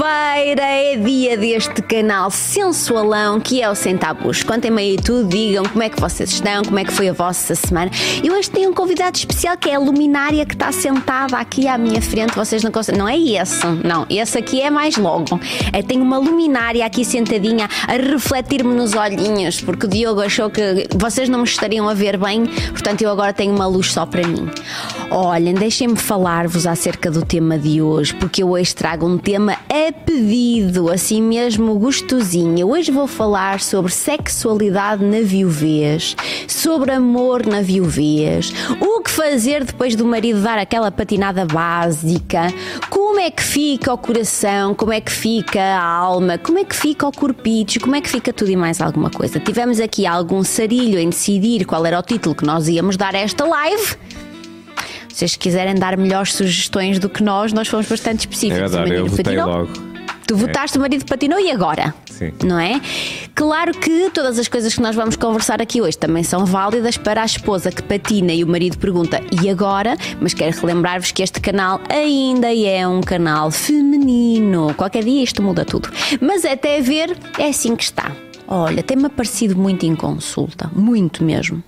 [0.00, 4.42] Segunda-feira é dia deste canal sensualão que é o Sem Tabus.
[4.42, 7.54] Contem-me aí tudo, digam como é que vocês estão, como é que foi a vossa
[7.54, 7.90] semana.
[8.22, 11.76] E hoje tenho um convidado especial que é a luminária que está sentada aqui à
[11.76, 12.34] minha frente.
[12.34, 12.98] Vocês não conseguem.
[12.98, 14.06] Não é esse, não.
[14.08, 15.38] Esse aqui é mais logo.
[15.70, 20.88] É, tenho uma luminária aqui sentadinha a refletir-me nos olhinhos, porque o Diogo achou que
[20.96, 24.26] vocês não me estariam a ver bem, portanto eu agora tenho uma luz só para
[24.26, 24.48] mim.
[25.10, 29.58] Olhem, deixem-me falar-vos acerca do tema de hoje, porque eu hoje trago um tema
[29.90, 32.68] a pedido, assim mesmo gostosinho.
[32.68, 36.14] Hoje vou falar sobre sexualidade na viuvez,
[36.46, 42.54] sobre amor na viuvez, o que fazer depois do marido dar aquela patinada básica,
[42.88, 46.76] como é que fica o coração, como é que fica a alma, como é que
[46.76, 49.40] fica o corpite, como é que fica tudo e mais alguma coisa.
[49.40, 53.18] Tivemos aqui algum sarilho em decidir qual era o título que nós íamos dar a
[53.18, 53.96] esta live.
[55.10, 58.58] Se vocês quiserem dar melhores sugestões do que nós, nós fomos bastante específicos.
[58.58, 59.90] É verdade, eu votei logo.
[60.26, 61.92] Tu votaste, o marido patinou e agora?
[62.08, 62.32] Sim.
[62.44, 62.80] Não é?
[63.34, 67.22] Claro que todas as coisas que nós vamos conversar aqui hoje também são válidas para
[67.22, 69.96] a esposa que patina e o marido pergunta e agora?
[70.20, 74.72] Mas quero relembrar-vos que este canal ainda é um canal feminino.
[74.74, 75.90] Qualquer dia isto muda tudo.
[76.20, 78.12] Mas até ver, é assim que está.
[78.46, 81.60] Olha, tem-me aparecido muito em consulta, muito mesmo.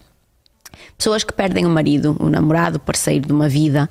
[0.96, 3.88] Pessoas que perdem o marido, o namorado, o parceiro de uma vida.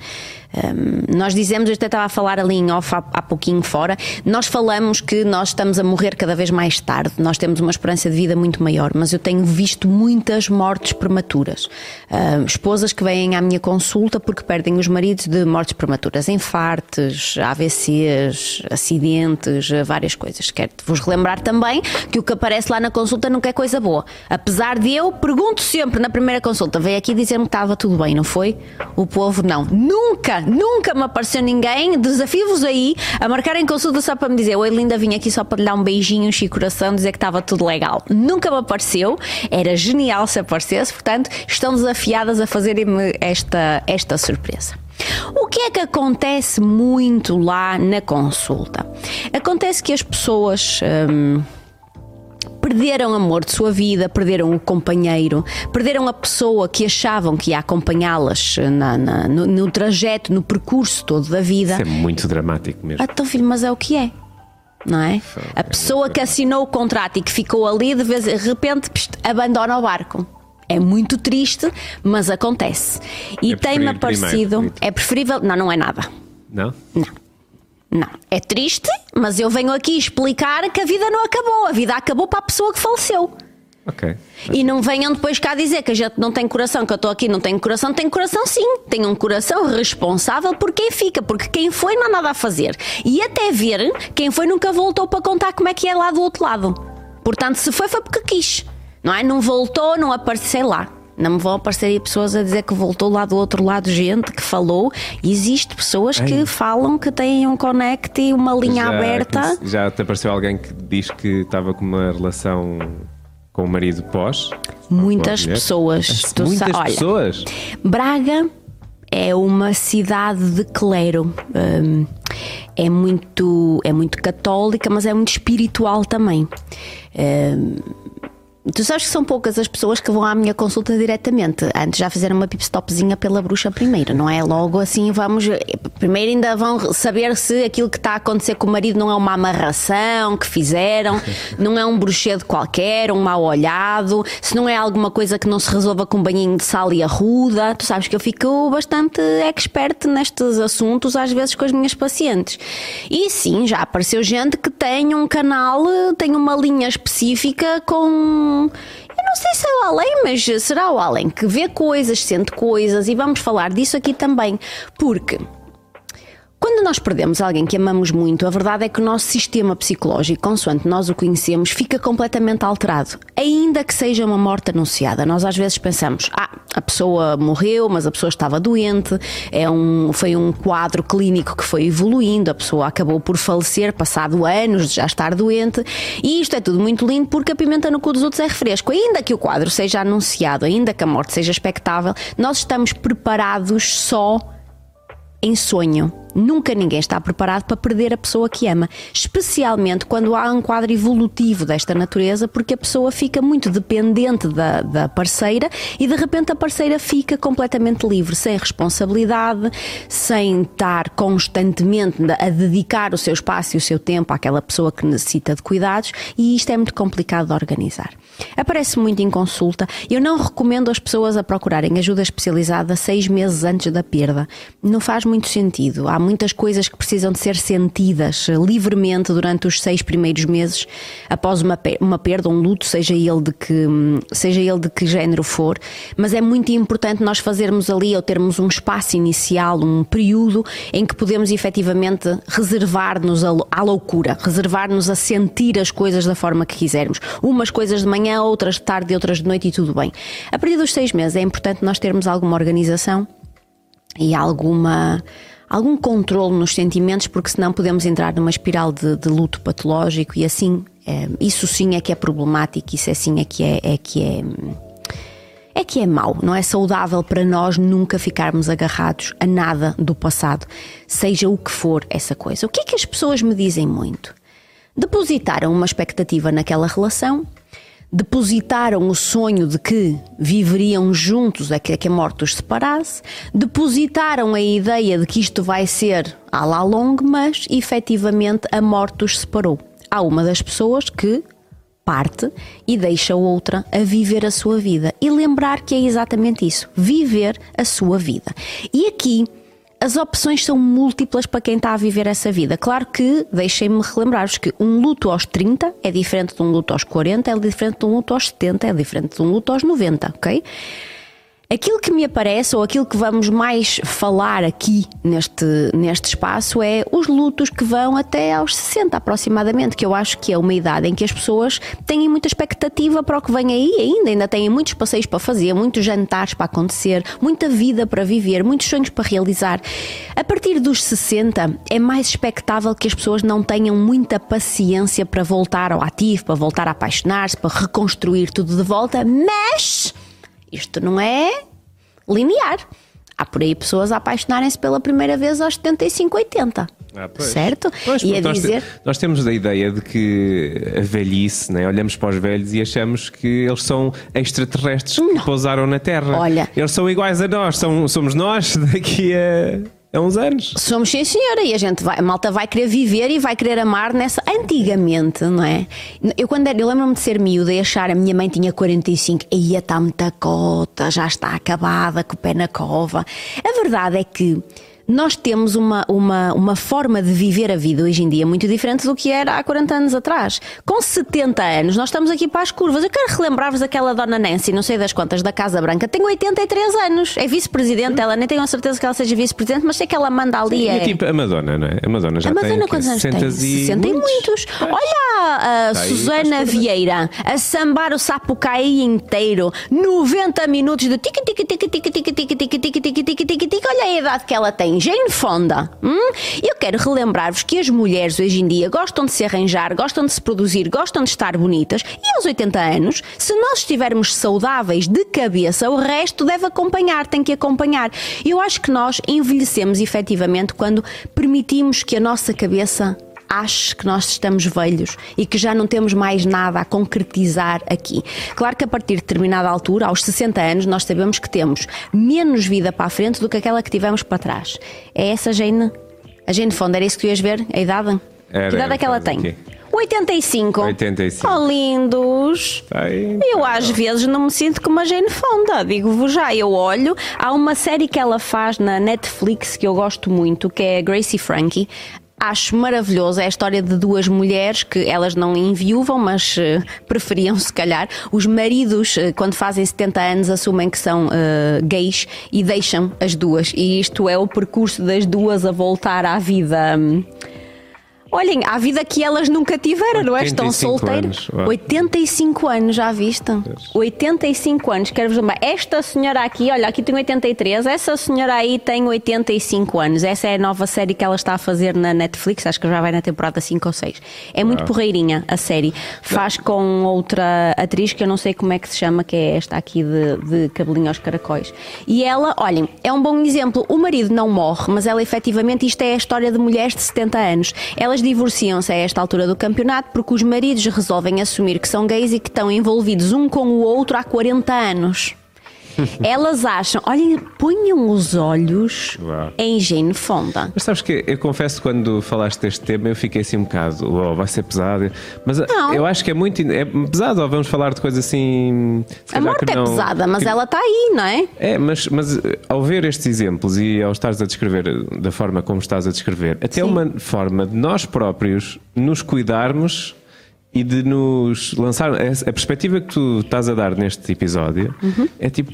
[0.53, 3.95] Um, nós dizemos, eu até estava a falar ali em off há, há, pouquinho fora,
[4.25, 8.09] nós falamos que nós estamos a morrer cada vez mais tarde, nós temos uma esperança
[8.09, 11.65] de vida muito maior, mas eu tenho visto muitas mortes prematuras.
[12.09, 17.37] Uh, esposas que vêm à minha consulta porque perdem os maridos de mortes prematuras, infartes,
[17.37, 20.51] AVCs, acidentes, várias coisas.
[20.51, 24.05] Quero-vos relembrar também que o que aparece lá na consulta nunca é coisa boa.
[24.29, 28.13] Apesar de eu, pergunto sempre na primeira consulta, veio aqui dizer-me que estava tudo bem,
[28.13, 28.57] não foi?
[28.95, 29.63] O povo não.
[29.65, 31.99] Nunca nunca me apareceu ninguém.
[31.99, 35.57] Desafio-vos aí a marcarem consulta só para me dizer: Oi, linda, vim aqui só para
[35.57, 38.03] lhe dar um beijinho, chico coração, dizer que estava tudo legal.
[38.09, 39.17] Nunca me apareceu,
[39.49, 44.75] era genial se aparecesse, portanto, estão desafiadas a fazerem-me esta, esta surpresa.
[45.35, 48.85] O que é que acontece muito lá na consulta?
[49.33, 50.79] Acontece que as pessoas.
[51.09, 51.41] Hum,
[52.81, 57.59] perderam amor de sua vida, perderam o companheiro, perderam a pessoa que achavam que ia
[57.59, 58.55] acompanhá-las
[59.29, 61.73] no, no, trajeto, no percurso todo da vida.
[61.73, 63.03] Isso é muito dramático mesmo.
[63.03, 64.09] Então, filho, mas é o que é.
[64.83, 65.21] Não é?
[65.55, 69.11] A pessoa que assinou o contrato e que ficou ali, de, vez, de repente, pst,
[69.23, 70.25] abandona o barco.
[70.67, 71.71] É muito triste,
[72.01, 72.99] mas acontece.
[73.43, 74.55] E é tem-me aparecido.
[74.57, 74.75] Primeiro.
[74.81, 75.39] É preferível.
[75.39, 76.01] Não, não é nada.
[76.49, 76.73] Não?
[76.95, 77.21] Não.
[77.91, 81.67] Não, é triste, mas eu venho aqui explicar que a vida não acabou.
[81.67, 83.33] A vida acabou para a pessoa que faleceu.
[83.85, 84.15] Ok.
[84.53, 87.11] E não venham depois cá dizer que a gente não tem coração, que eu estou
[87.11, 87.93] aqui não tenho coração.
[87.93, 88.77] Tem coração sim.
[88.89, 92.77] Tem um coração responsável por quem fica, porque quem foi não há nada a fazer.
[93.03, 96.21] E até ver, quem foi nunca voltou para contar como é que é lá do
[96.21, 96.73] outro lado.
[97.23, 98.65] Portanto, se foi, foi porque quis.
[99.03, 99.21] Não é?
[99.21, 100.87] Não voltou, não apareceu lá.
[101.17, 104.31] Não me vão aparecer aí pessoas a dizer que voltou lá do outro lado gente
[104.31, 104.91] que falou.
[105.23, 106.25] Existe pessoas Ei.
[106.25, 109.59] que falam que têm um connect e uma linha já, aberta.
[109.61, 112.79] Já te apareceu alguém que diz que estava com uma relação
[113.53, 114.49] com o marido pós?
[114.89, 116.33] Muitas pessoas.
[116.39, 117.45] Muitas Olha, pessoas?
[117.83, 118.49] Braga
[119.11, 121.33] é uma cidade de clero.
[121.53, 122.05] Um,
[122.75, 126.47] é muito, é muito católica, mas é muito espiritual também.
[127.17, 127.75] Um,
[128.75, 131.65] Tu sabes que são poucas as pessoas que vão à minha consulta diretamente.
[131.75, 134.43] Antes já fizeram uma pipstopzinha pela bruxa primeiro, não é?
[134.43, 135.45] Logo assim vamos.
[135.97, 139.15] Primeiro ainda vão saber se aquilo que está a acontecer com o marido não é
[139.15, 141.19] uma amarração que fizeram,
[141.57, 145.59] não é um bruxedo qualquer, um mal olhado, se não é alguma coisa que não
[145.59, 147.73] se resolva com um banhinho de sal e arruda.
[147.73, 152.59] Tu sabes que eu fico bastante expert nestes assuntos, às vezes com as minhas pacientes.
[153.09, 155.83] E sim, já apareceu gente que tem um canal,
[156.15, 160.99] tem uma linha específica com eu não sei se é o além, mas será o
[160.99, 164.59] além que vê coisas, sente coisas e vamos falar disso aqui também,
[164.97, 165.39] porque
[166.61, 170.43] quando nós perdemos alguém que amamos muito, a verdade é que o nosso sistema psicológico,
[170.43, 173.17] consoante nós o conhecemos, fica completamente alterado.
[173.35, 178.05] Ainda que seja uma morte anunciada, nós às vezes pensamos: ah, a pessoa morreu, mas
[178.05, 179.17] a pessoa estava doente,
[179.51, 184.45] é um, foi um quadro clínico que foi evoluindo, a pessoa acabou por falecer, passado
[184.45, 185.83] anos de já estar doente,
[186.23, 188.91] e isto é tudo muito lindo porque a pimenta no cu dos outros é refresco.
[188.91, 193.95] Ainda que o quadro seja anunciado, ainda que a morte seja expectável, nós estamos preparados
[193.95, 194.39] só
[195.41, 196.20] em sonho.
[196.33, 200.91] Nunca ninguém está preparado para perder a pessoa que ama, especialmente quando há um quadro
[200.91, 205.69] evolutivo desta natureza, porque a pessoa fica muito dependente da, da parceira
[205.99, 209.71] e de repente a parceira fica completamente livre, sem responsabilidade,
[210.07, 215.05] sem estar constantemente a dedicar o seu espaço e o seu tempo àquela pessoa que
[215.05, 218.11] necessita de cuidados e isto é muito complicado de organizar.
[218.55, 219.87] Aparece muito em consulta.
[220.09, 224.47] Eu não recomendo as pessoas a procurarem ajuda especializada seis meses antes da perda.
[224.81, 226.07] Não faz muito sentido.
[226.07, 230.87] Há muitas coisas que precisam de ser sentidas livremente durante os seis primeiros meses
[231.29, 233.87] após uma, uma perda, um luto, seja ele de que
[234.31, 235.77] seja ele de que género for.
[236.15, 240.63] Mas é muito importante nós fazermos ali ou termos um espaço inicial, um período
[240.93, 246.75] em que podemos efetivamente reservar-nos à loucura, reservar-nos a sentir as coisas da forma que
[246.75, 247.19] quisermos.
[247.41, 250.11] Umas coisas de manhã, outras de tarde, outras de noite e tudo bem.
[250.51, 253.27] A partir dos seis meses é importante nós termos alguma organização
[254.19, 255.23] e alguma
[255.71, 260.43] algum controle nos sentimentos, porque senão podemos entrar numa espiral de, de luto patológico e
[260.43, 263.97] assim, é, isso sim é que é problemático, isso é sim é que é, é
[263.97, 264.43] que é
[265.73, 270.13] é que é mau, não é saudável para nós nunca ficarmos agarrados a nada do
[270.13, 270.67] passado,
[271.07, 272.65] seja o que for essa coisa.
[272.65, 274.35] O que é que as pessoas me dizem muito?
[274.95, 277.47] Depositaram uma expectativa naquela relação,
[278.11, 283.21] depositaram o sonho de que viveriam juntos até que a morte os separasse,
[283.53, 289.23] depositaram a ideia de que isto vai ser à la longue, mas efetivamente a morte
[289.23, 289.79] os separou.
[290.09, 291.41] Há uma das pessoas que
[292.03, 292.51] parte
[292.85, 295.13] e deixa outra a viver a sua vida.
[295.21, 298.53] E lembrar que é exatamente isso: viver a sua vida.
[298.93, 299.45] E aqui
[300.01, 302.75] as opções são múltiplas para quem está a viver essa vida.
[302.75, 307.03] Claro que, deixem-me relembrar-vos que um luto aos 30 é diferente de um luto aos
[307.03, 310.33] 40, é diferente de um luto aos 70, é diferente de um luto aos 90,
[310.35, 310.63] ok?
[311.71, 317.05] Aquilo que me aparece, ou aquilo que vamos mais falar aqui neste, neste espaço, é
[317.09, 321.07] os lutos que vão até aos 60 aproximadamente, que eu acho que é uma idade
[321.07, 324.69] em que as pessoas têm muita expectativa para o que vem aí ainda, ainda têm
[324.69, 329.29] muitos passeios para fazer, muitos jantares para acontecer, muita vida para viver, muitos sonhos para
[329.29, 329.79] realizar.
[330.35, 335.41] A partir dos 60 é mais expectável que as pessoas não tenham muita paciência para
[335.41, 340.00] voltar ao ativo, para voltar a apaixonar-se, para reconstruir tudo de volta, mas
[340.71, 341.63] isto não é
[342.27, 342.79] linear.
[343.37, 346.87] Há por aí pessoas a apaixonarem-se pela primeira vez aos 75, 80.
[347.15, 347.91] Ah, certo?
[348.05, 348.83] Pois, e a nós, dizer...
[349.03, 351.87] nós temos a ideia de que a velhice, né?
[351.87, 355.43] olhamos para os velhos e achamos que eles são extraterrestres que não.
[355.43, 356.37] pousaram na Terra.
[356.37, 359.81] Olha, eles são iguais a nós, são, somos nós daqui a
[360.13, 360.73] há uns anos.
[360.77, 363.79] Somos sim, senhora, e a gente vai, a malta vai querer viver e vai querer
[363.79, 364.41] amar nessa.
[364.47, 365.87] Antigamente, não é?
[366.37, 369.45] Eu quando era, eu lembro-me de ser miúda e achar a minha mãe tinha 45,
[369.51, 373.25] e ia estar muita cota, já está acabada, com o pé na cova.
[373.63, 374.61] A verdade é que
[375.11, 379.05] nós temos uma, uma, uma forma de viver a vida hoje em dia muito diferente
[379.05, 380.61] do que era há 40 anos atrás.
[380.85, 383.03] Com 70 anos, nós estamos aqui para as curvas.
[383.03, 386.95] Eu quero relembrar-vos daquela dona Nancy, não sei das quantas, da Casa Branca, tem 83
[386.95, 388.19] anos, é vice-presidente.
[388.19, 390.77] Ela nem tenho a certeza que ela seja vice-presidente, mas sei que ela manda ali.
[390.77, 390.97] Sim, é...
[390.97, 391.99] é tipo a Madonna, não é?
[392.03, 393.51] A Madonna já a Madonna tem quantos anos tem?
[393.51, 394.65] 60 e muitos.
[394.81, 401.67] Olha a tá Susana Vieira a sambar o Sapucaí inteiro, 90 minutos de tic tic
[401.67, 403.85] tic tic tic tic tic tic tic tic tic tic tic tic.
[403.85, 405.00] Olha a idade que ela tem.
[405.01, 405.89] Jane Fonda.
[406.03, 406.31] Hum?
[406.61, 410.31] Eu quero relembrar-vos que as mulheres hoje em dia gostam de se arranjar, gostam de
[410.31, 415.25] se produzir, gostam de estar bonitas e aos 80 anos, se nós estivermos saudáveis de
[415.25, 418.11] cabeça, o resto deve acompanhar, tem que acompanhar.
[418.45, 423.17] Eu acho que nós envelhecemos efetivamente quando permitimos que a nossa cabeça
[423.51, 428.23] ache que nós estamos velhos e que já não temos mais nada a concretizar aqui.
[428.55, 432.65] Claro que a partir de determinada altura, aos 60 anos, nós sabemos que temos menos
[432.65, 434.77] vida para a frente do que aquela que tivemos para trás.
[435.13, 435.91] É essa Jane,
[436.47, 437.65] a Jane Fonda, era isso que tu ias ver?
[437.73, 438.19] A idade?
[438.49, 439.39] Era, que idade é que ela tem?
[439.39, 439.55] Aqui.
[439.93, 440.81] 85.
[440.81, 441.47] 85.
[441.47, 442.83] Oh, lindos!
[442.91, 446.55] Ai, eu às vezes não me sinto como a Jane Fonda, digo-vos já.
[446.55, 450.81] Eu olho, há uma série que ela faz na Netflix que eu gosto muito, que
[450.81, 451.89] é Gracie Frankie
[452.41, 453.39] acho maravilhoso.
[453.39, 458.09] É a história de duas mulheres que elas não enviuvam, mas uh, preferiam, se calhar.
[458.31, 461.29] Os maridos, uh, quando fazem 70 anos, assumem que são uh,
[461.83, 463.71] gays e deixam as duas.
[463.75, 466.97] E isto é o percurso das duas a voltar à vida.
[466.97, 467.23] Um,
[468.31, 470.45] Olhem, a vida que elas nunca tiveram, não é?
[470.45, 471.49] Estão solteiras.
[471.67, 473.61] 85 anos, já visto?
[473.93, 475.57] 85 anos, quero-vos lembrar.
[475.61, 480.23] Esta senhora aqui, olha, aqui tem 83, essa senhora aí tem 85 anos.
[480.23, 483.01] Essa é a nova série que ela está a fazer na Netflix, acho que já
[483.01, 484.21] vai na temporada 5 ou 6.
[484.53, 485.93] É muito porreirinha a série.
[486.21, 489.57] Faz com outra atriz que eu não sei como é que se chama, que é
[489.57, 491.73] esta aqui de, de cabelinho aos caracóis.
[492.07, 493.85] E ela, olhem, é um bom exemplo.
[493.89, 497.37] O marido não morre, mas ela efetivamente, isto é a história de mulheres de 70
[497.37, 497.73] anos.
[497.97, 502.31] Elas divorciam-se a esta altura do campeonato porque os maridos resolvem assumir que são gays
[502.33, 505.40] e que estão envolvidos um com o outro há 40 anos.
[506.23, 509.51] Elas acham, olhem, ponham os olhos Uau.
[509.57, 510.71] em Jane Fonda.
[510.73, 514.35] Mas sabes que eu confesso quando falaste deste tema eu fiquei assim um bocado, oh,
[514.35, 515.11] vai ser pesado.
[515.45, 515.93] Mas não.
[515.93, 519.03] eu acho que é muito é pesado, vamos falar de coisas assim.
[519.33, 521.47] A morte é pesada, mas ela está aí, não é?
[521.59, 525.79] É, mas, mas ao ver estes exemplos e ao estares a descrever da forma como
[525.79, 526.83] estás a descrever, até Sim.
[526.83, 530.15] uma forma de nós próprios nos cuidarmos
[530.73, 532.11] e de nos lançar.
[532.13, 535.27] A perspectiva que tu estás a dar neste episódio uhum.
[535.39, 535.71] é tipo.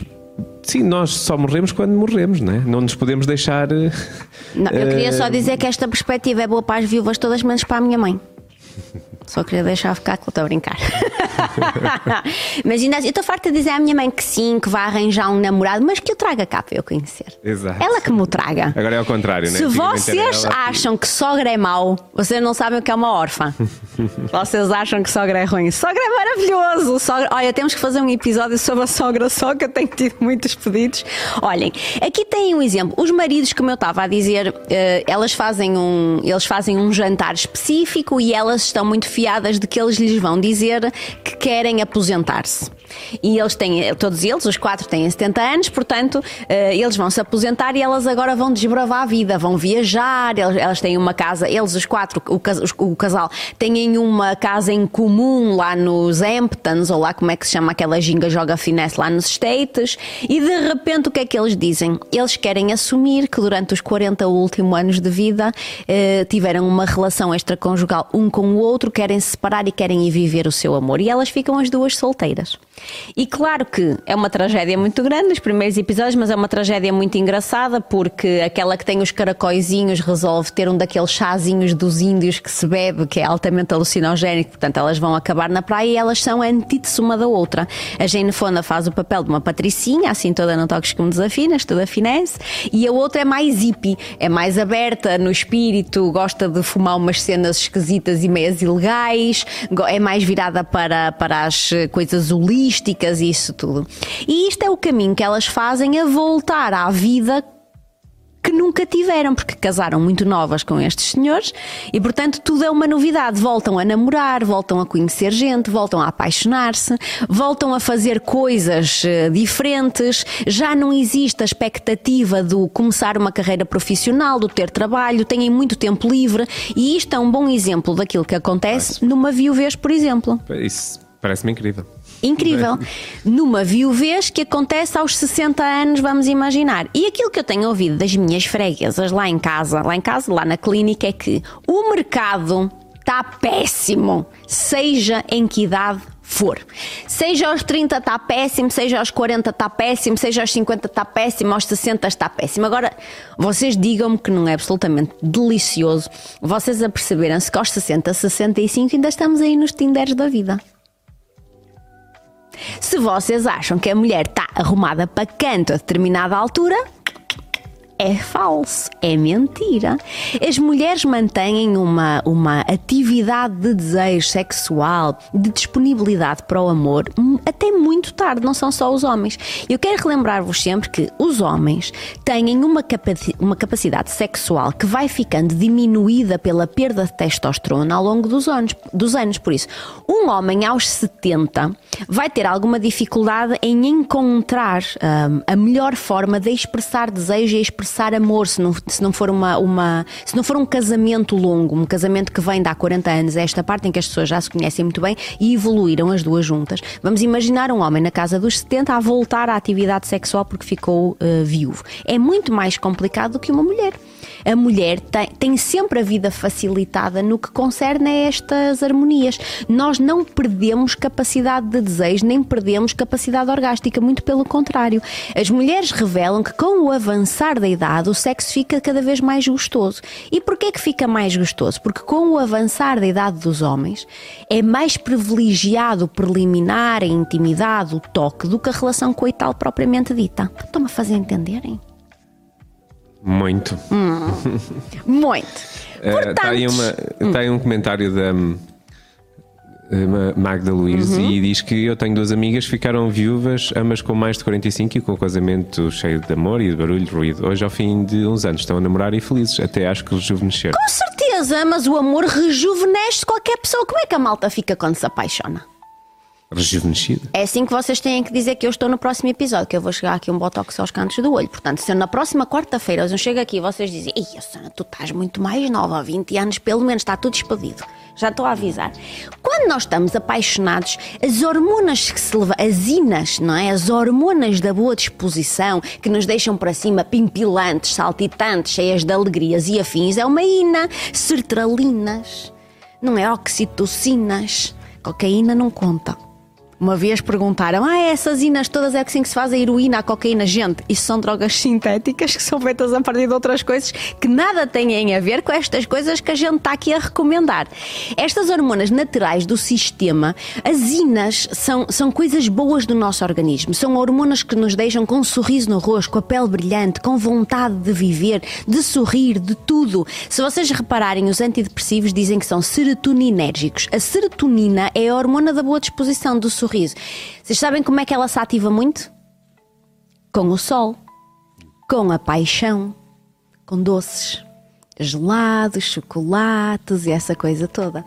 [0.64, 2.60] Sim, nós só morremos quando morremos, não é?
[2.60, 3.70] Não nos podemos deixar.
[3.70, 7.42] Não, eu queria só eh, dizer que esta perspectiva é boa para as viúvas todas,
[7.42, 8.20] menos para a minha mãe.
[9.28, 10.78] Só queria deixar ficar que estou a brincar.
[12.64, 14.84] mas ainda assim, eu estou farta de dizer à minha mãe que sim, que vai
[14.84, 17.38] arranjar um namorado, mas que o traga cá para eu conhecer.
[17.44, 17.84] Exato.
[17.84, 18.74] Ela que me o traga.
[18.76, 19.58] Agora é ao contrário, né?
[19.58, 23.54] Se vocês acham que sogra é mau, vocês não sabem o que é uma órfã.
[24.32, 25.70] vocês acham que sogra é ruim.
[25.72, 26.98] Sogra é maravilhoso.
[26.98, 27.28] Sogra...
[27.32, 30.56] Olha, temos que fazer um episódio sobre a sogra só, que eu tenho tido muitos
[30.56, 31.04] pedidos.
[31.42, 32.96] Olhem, aqui tem um exemplo.
[32.98, 34.54] Os maridos, como eu estava a dizer, uh,
[35.06, 39.82] elas fazem um, eles fazem um jantar específico e elas estão muito desconfiadas de que
[39.82, 40.92] eles lhes vão dizer
[41.24, 42.70] que querem aposentar-se.
[43.22, 47.20] E eles têm, todos eles, os quatro têm 70 anos, portanto, eh, eles vão se
[47.20, 51.76] aposentar e elas agora vão desbravar a vida, vão viajar, elas têm uma casa, eles
[51.76, 57.32] os quatro, o casal, têm uma casa em comum lá nos Hamptons, ou lá como
[57.32, 59.98] é que se chama aquela ginga joga finesse lá nos States,
[60.28, 62.00] e de repente o que é que eles dizem?
[62.12, 65.52] Eles querem assumir que durante os 40 últimos anos de vida
[65.88, 70.06] eh, tiveram uma relação extraconjugal um com o outro, querem querem se separar e querem
[70.06, 71.00] ir viver o seu amor.
[71.00, 72.58] E elas ficam as duas solteiras.
[73.16, 76.92] E claro que é uma tragédia muito grande nos primeiros episódios, mas é uma tragédia
[76.92, 82.40] muito engraçada porque aquela que tem os caracóizinhos resolve ter um daqueles chazinhos dos índios
[82.40, 86.22] que se bebe, que é altamente alucinogénico, portanto elas vão acabar na praia e elas
[86.22, 87.68] são a antítese uma da outra.
[87.98, 91.64] A Jane Fonda faz o papel de uma patricinha, assim toda não toques como desafinas,
[91.66, 92.38] toda finesse,
[92.72, 97.22] e a outra é mais hippie, é mais aberta no espírito, gosta de fumar umas
[97.22, 98.97] cenas esquisitas e meias ilegais
[99.88, 103.88] é mais virada para, para as coisas holísticas e isso tudo.
[104.28, 107.44] E isto é o caminho que elas fazem a voltar à vida
[108.48, 111.54] que nunca tiveram, porque casaram muito novas com estes senhores
[111.92, 113.42] e, portanto, tudo é uma novidade.
[113.42, 119.30] Voltam a namorar, voltam a conhecer gente, voltam a apaixonar-se, voltam a fazer coisas eh,
[119.30, 120.26] diferentes.
[120.48, 125.76] Já não existe a expectativa do começar uma carreira profissional, do ter trabalho, têm muito
[125.76, 130.40] tempo livre e isto é um bom exemplo daquilo que acontece numa viuvez, por exemplo.
[130.50, 131.86] Isso parece-me incrível
[132.22, 132.78] incrível.
[133.24, 136.88] Numa viuvez que acontece aos 60 anos, vamos imaginar.
[136.94, 140.34] E aquilo que eu tenho ouvido das minhas freguesas lá em casa, lá em casa,
[140.34, 146.60] lá na clínica, é que o mercado está péssimo, seja em que idade for.
[147.08, 151.54] Seja aos 30 está péssimo, seja aos 40 está péssimo, seja aos 50 está péssimo,
[151.54, 152.66] aos 60 está péssimo.
[152.66, 152.92] Agora,
[153.38, 156.10] vocês digam-me que não é absolutamente delicioso
[156.42, 160.60] vocês a perceberem-se que aos 60, 65 ainda estamos aí nos Tinders da vida.
[162.80, 166.76] Se vocês acham que a mulher está arrumada para canto a determinada altura,
[168.00, 169.98] é falso, é mentira.
[170.48, 177.06] As mulheres mantêm uma, uma atividade de desejo sexual, de disponibilidade para o amor,
[177.46, 179.66] até muito tarde, não são só os homens.
[179.68, 181.92] Eu quero relembrar-vos sempre que os homens
[182.24, 188.04] têm uma, capaci uma capacidade sexual que vai ficando diminuída pela perda de testosterona ao
[188.04, 188.76] longo dos anos.
[188.94, 189.38] Dos anos.
[189.38, 189.68] Por isso,
[190.08, 191.76] um homem aos 70
[192.08, 197.87] vai ter alguma dificuldade em encontrar um, a melhor forma de expressar desejo e expressar
[197.88, 201.76] expressar amor se não, se não for uma, uma se não for um casamento longo,
[201.76, 204.30] um casamento que vem de há 40 anos, é esta parte em que as pessoas
[204.30, 206.82] já se conhecem muito bem e evoluíram as duas juntas.
[207.02, 211.12] Vamos imaginar um homem na casa dos 70 a voltar à atividade sexual porque ficou
[211.12, 211.84] uh, viúvo.
[212.06, 213.94] É muito mais complicado do que uma mulher.
[214.48, 219.38] A mulher tem, tem sempre a vida facilitada no que concerne a estas harmonias.
[219.68, 225.02] Nós não perdemos capacidade de desejo, nem perdemos capacidade orgástica, muito pelo contrário.
[225.36, 229.46] As mulheres revelam que com o avançar da idade o sexo fica cada vez mais
[229.46, 230.02] gostoso.
[230.32, 231.82] E porquê que fica mais gostoso?
[231.82, 234.08] Porque com o avançar da idade dos homens
[234.50, 240.14] é mais privilegiado o preliminar, a intimidade, o toque do que a relação coital propriamente
[240.14, 240.50] dita.
[240.64, 241.82] Estão-me a fazer entenderem?
[243.28, 243.78] Muito.
[243.92, 244.32] Hum,
[245.06, 245.48] muito.
[246.02, 246.94] Está uh, aí, uma,
[247.34, 248.58] tá aí um comentário da hum,
[250.38, 251.30] Magda Luiz uhum.
[251.30, 254.98] e diz que eu tenho duas amigas que ficaram viúvas, ambas com mais de 45
[254.98, 257.46] e com um casamento cheio de amor e de barulho de ruído.
[257.46, 259.60] Hoje, ao fim de uns anos, estão a namorar e felizes.
[259.60, 260.78] Até acho que rejuvenesceram.
[260.80, 263.86] Com certeza, mas o amor rejuvenesce qualquer pessoa.
[263.86, 265.66] Como é que a malta fica quando se apaixona?
[266.52, 267.30] Rejuvenescida.
[267.34, 269.82] É assim que vocês têm que dizer que eu estou no próximo episódio, que eu
[269.82, 271.50] vou chegar aqui um botox aos cantos do olho.
[271.50, 274.84] Portanto, se eu na próxima quarta-feira eu chego aqui e vocês dizem, Ei, Sana, tu
[274.84, 277.84] estás muito mais nova, 20 anos pelo menos, está tudo expedido.
[278.16, 278.92] Já estou a avisar.
[279.44, 283.70] Quando nós estamos apaixonados, as hormonas que se levam, as inas, não é?
[283.70, 289.68] As hormonas da boa disposição, que nos deixam para cima pimpilantes, saltitantes, cheias de alegrias
[289.68, 290.90] e afins, é uma ina.
[291.14, 292.52] Sertralinas,
[293.00, 293.32] não é?
[293.32, 294.74] Oxitocinas.
[295.04, 296.27] Cocaína não conta.
[296.80, 300.04] Uma vez perguntaram: Ah, essas inas todas é assim que se faz a heroína, a
[300.04, 300.46] cocaína.
[300.46, 304.68] Gente, isso são drogas sintéticas que são feitas a partir de outras coisas que nada
[304.68, 307.68] têm a ver com estas coisas que a gente está aqui a recomendar.
[308.16, 313.74] Estas hormonas naturais do sistema, as inas, são, são coisas boas do nosso organismo.
[313.74, 317.18] São hormonas que nos deixam com um sorriso no rosto, com a pele brilhante, com
[317.18, 320.06] vontade de viver, de sorrir, de tudo.
[320.30, 323.88] Se vocês repararem, os antidepressivos dizem que são serotoninérgicos.
[323.92, 326.96] A serotonina é a hormona da boa disposição, do sorriso sorriso.
[327.42, 329.12] Vocês sabem como é que ela se ativa muito?
[330.32, 330.96] Com o sol,
[331.90, 332.94] com a paixão,
[333.66, 334.44] com doces,
[335.00, 338.06] gelados, chocolates e essa coisa toda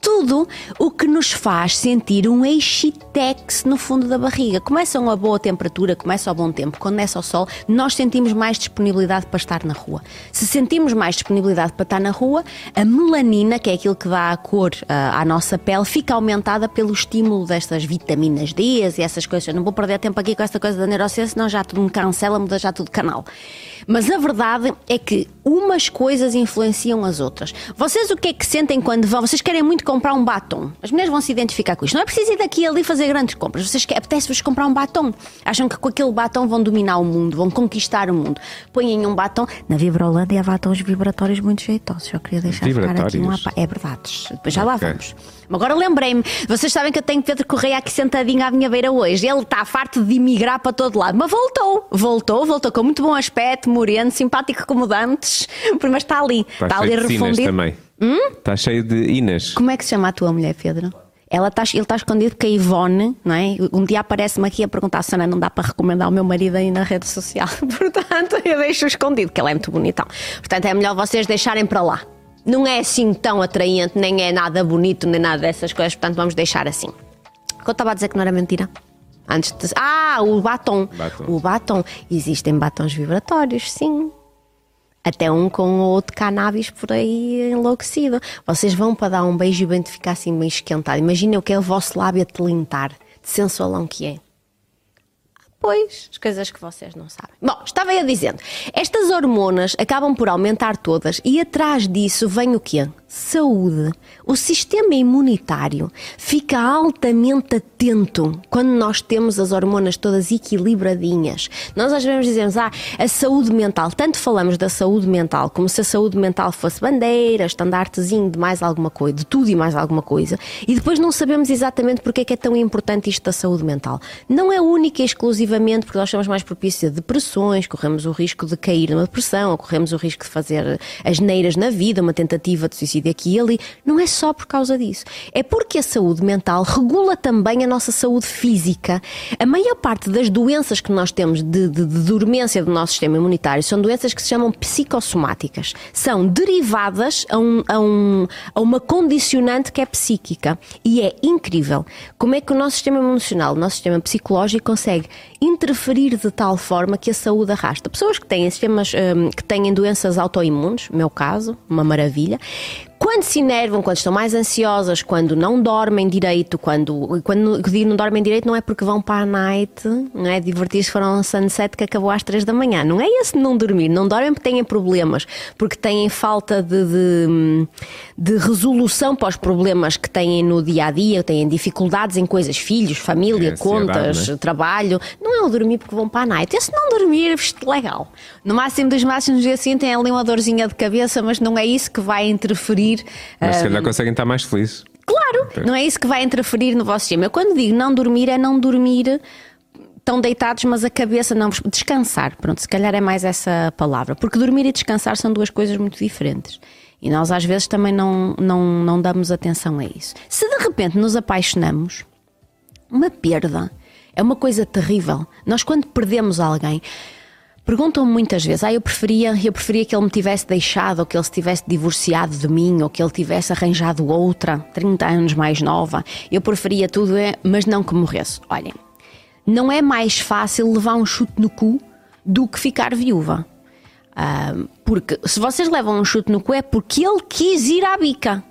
[0.00, 4.60] tudo o que nos faz sentir um excitex no fundo da barriga.
[4.60, 8.58] Começa uma boa temperatura, começa ao bom tempo, quando é só sol, nós sentimos mais
[8.58, 10.02] disponibilidade para estar na rua.
[10.32, 14.30] Se sentimos mais disponibilidade para estar na rua, a melanina, que é aquilo que dá
[14.30, 19.26] a cor uh, à nossa pele, fica aumentada pelo estímulo destas vitaminas D e essas
[19.26, 19.48] coisas.
[19.48, 21.90] Eu não vou perder tempo aqui com esta coisa da neurociência, senão já tudo me
[21.90, 23.24] cancela, muda já tudo canal.
[23.86, 27.52] Mas a verdade é que umas coisas influenciam as outras.
[27.76, 29.22] Vocês o que é que sentem quando vão?
[29.22, 30.70] Vocês querem muito comprar um batom.
[30.80, 31.94] As mulheres vão se identificar com isto.
[31.94, 33.68] Não é preciso ir daqui ali fazer grandes compras.
[33.68, 35.12] Vocês apetece-vos comprar um batom.
[35.44, 38.40] Acham que com aquele batom vão dominar o mundo, vão conquistar o mundo.
[38.72, 39.46] Põem um batom.
[39.68, 42.04] Na Vibrolândia há batons vibratórios muito jeitosos.
[42.04, 43.36] Só queria deixar ficar aqui uma.
[43.56, 44.28] É verdade.
[44.30, 44.88] Depois já lá okay.
[44.88, 45.16] vamos.
[45.52, 49.26] Agora lembrei-me, vocês sabem que eu tenho Pedro Correia aqui sentadinho à minha beira hoje.
[49.26, 53.12] Ele está farto de emigrar para todo lado, mas voltou, voltou, voltou com muito bom
[53.12, 55.48] aspecto, moreno, simpático como dantes,
[55.82, 57.48] mas está ali, está, está ali refundido.
[57.48, 57.74] também.
[58.00, 58.30] Hum?
[58.32, 59.52] Está cheio de Inas.
[59.54, 60.92] Como é que se chama a tua mulher, Pedro?
[61.28, 63.56] Ela está, ele está escondido porque a Ivone, não é?
[63.72, 66.70] Um dia aparece-me aqui a perguntar: Sana, não dá para recomendar o meu marido aí
[66.70, 67.48] na rede social.
[67.78, 70.06] Portanto, eu deixo escondido, que ele é muito bonitão.
[70.38, 72.00] Portanto, é melhor vocês deixarem para lá
[72.44, 76.34] não é assim tão atraente, nem é nada bonito, nem nada dessas coisas, portanto vamos
[76.34, 76.88] deixar assim.
[77.66, 78.68] Eu estava a dizer que não era mentira.
[79.28, 79.68] Antes de...
[79.76, 80.86] Ah, o batom.
[80.86, 81.24] batom.
[81.28, 81.84] O batom.
[82.10, 84.10] Existem batons vibratórios, sim.
[85.02, 88.20] Até um com outro cannabis por aí enlouquecido.
[88.46, 90.98] Vocês vão para dar um beijo e bem ficar assim meio esquentado.
[90.98, 94.16] Imaginem o que é o vosso lábio a telintar, de sensualão que é.
[95.58, 97.36] Pois, as coisas que vocês não sabem.
[97.40, 98.40] Bom, estava eu dizendo,
[98.72, 102.88] estas hormonas acabam por aumentar todas e atrás disso vem o quê?
[103.10, 103.90] Saúde.
[104.24, 111.50] O sistema imunitário fica altamente atento quando nós temos as hormonas todas equilibradinhas.
[111.74, 113.90] Nós às vezes dizemos, ah, a saúde mental.
[113.90, 118.62] Tanto falamos da saúde mental como se a saúde mental fosse bandeira, estandartezinho de mais
[118.62, 122.24] alguma coisa, de tudo e mais alguma coisa, e depois não sabemos exatamente porque é
[122.24, 124.00] que é tão importante isto da saúde mental.
[124.28, 128.46] Não é única e exclusivamente porque nós somos mais propícios a depressões, corremos o risco
[128.46, 132.68] de cair numa depressão, corremos o risco de fazer as neiras na vida, uma tentativa
[132.68, 135.04] de suicídio aqui e ali, não é só por causa disso.
[135.32, 139.00] É porque a saúde mental regula também a nossa saúde física.
[139.38, 143.16] A maior parte das doenças que nós temos de, de, de dormência do nosso sistema
[143.16, 145.74] imunitário são doenças que se chamam psicossomáticas.
[145.92, 150.58] São derivadas a, um, a, um, a uma condicionante que é psíquica.
[150.84, 151.84] E é incrível
[152.18, 155.08] como é que o nosso sistema emocional, o nosso sistema psicológico consegue
[155.40, 157.88] interferir de tal forma que a saúde arrasta.
[157.88, 162.38] Pessoas que têm sistemas, um, que têm doenças autoimunes, meu caso, uma maravilha,
[163.00, 167.96] quando se enervam, quando estão mais ansiosas, quando não dormem direito, quando, quando digo não
[167.96, 170.38] dormem direito não é porque vão para a night, não é?
[170.38, 172.84] Divertir-se foram um sunset que acabou às 3 da manhã.
[172.84, 173.88] Não é esse não dormir.
[173.88, 177.68] Não dormem porque têm problemas, porque têm falta de, de,
[178.18, 182.58] de resolução para os problemas que têm no dia a dia, têm dificuldades em coisas,
[182.58, 184.36] filhos, família, é contas, né?
[184.36, 185.00] trabalho.
[185.18, 186.54] Não é o dormir porque vão para a night.
[186.54, 187.34] Esse não dormir,
[187.66, 188.12] legal.
[188.44, 191.90] No máximo dos máximos, assim, tem ali uma dorzinha de cabeça, mas não é isso
[191.90, 192.89] que vai interferir.
[193.40, 194.84] Mas se calhar conseguem estar mais felizes.
[195.06, 197.24] Claro, não é isso que vai interferir no vosso sistema.
[197.24, 199.20] Eu quando digo não dormir, é não dormir
[200.04, 202.36] tão deitados, mas a cabeça não descansar.
[202.36, 204.14] Pronto, se calhar é mais essa palavra.
[204.14, 206.60] Porque dormir e descansar são duas coisas muito diferentes.
[207.02, 210.14] E nós às vezes também não, não, não damos atenção a isso.
[210.28, 212.04] Se de repente nos apaixonamos,
[212.90, 213.70] uma perda
[214.14, 215.26] é uma coisa terrível.
[215.46, 216.82] Nós quando perdemos alguém,
[217.70, 221.16] Perguntam-me muitas vezes: ah, eu preferia, eu preferia que ele me tivesse deixado, ou que
[221.16, 225.62] ele se tivesse divorciado de mim, ou que ele tivesse arranjado outra, 30 anos mais
[225.62, 226.02] nova.
[226.32, 228.40] Eu preferia tudo, é, mas não que morresse.
[228.50, 228.74] Olhem,
[229.46, 231.80] não é mais fácil levar um chute no cu
[232.26, 233.46] do que ficar viúva.
[234.84, 238.42] Porque se vocês levam um chute no cu é porque ele quis ir à bica.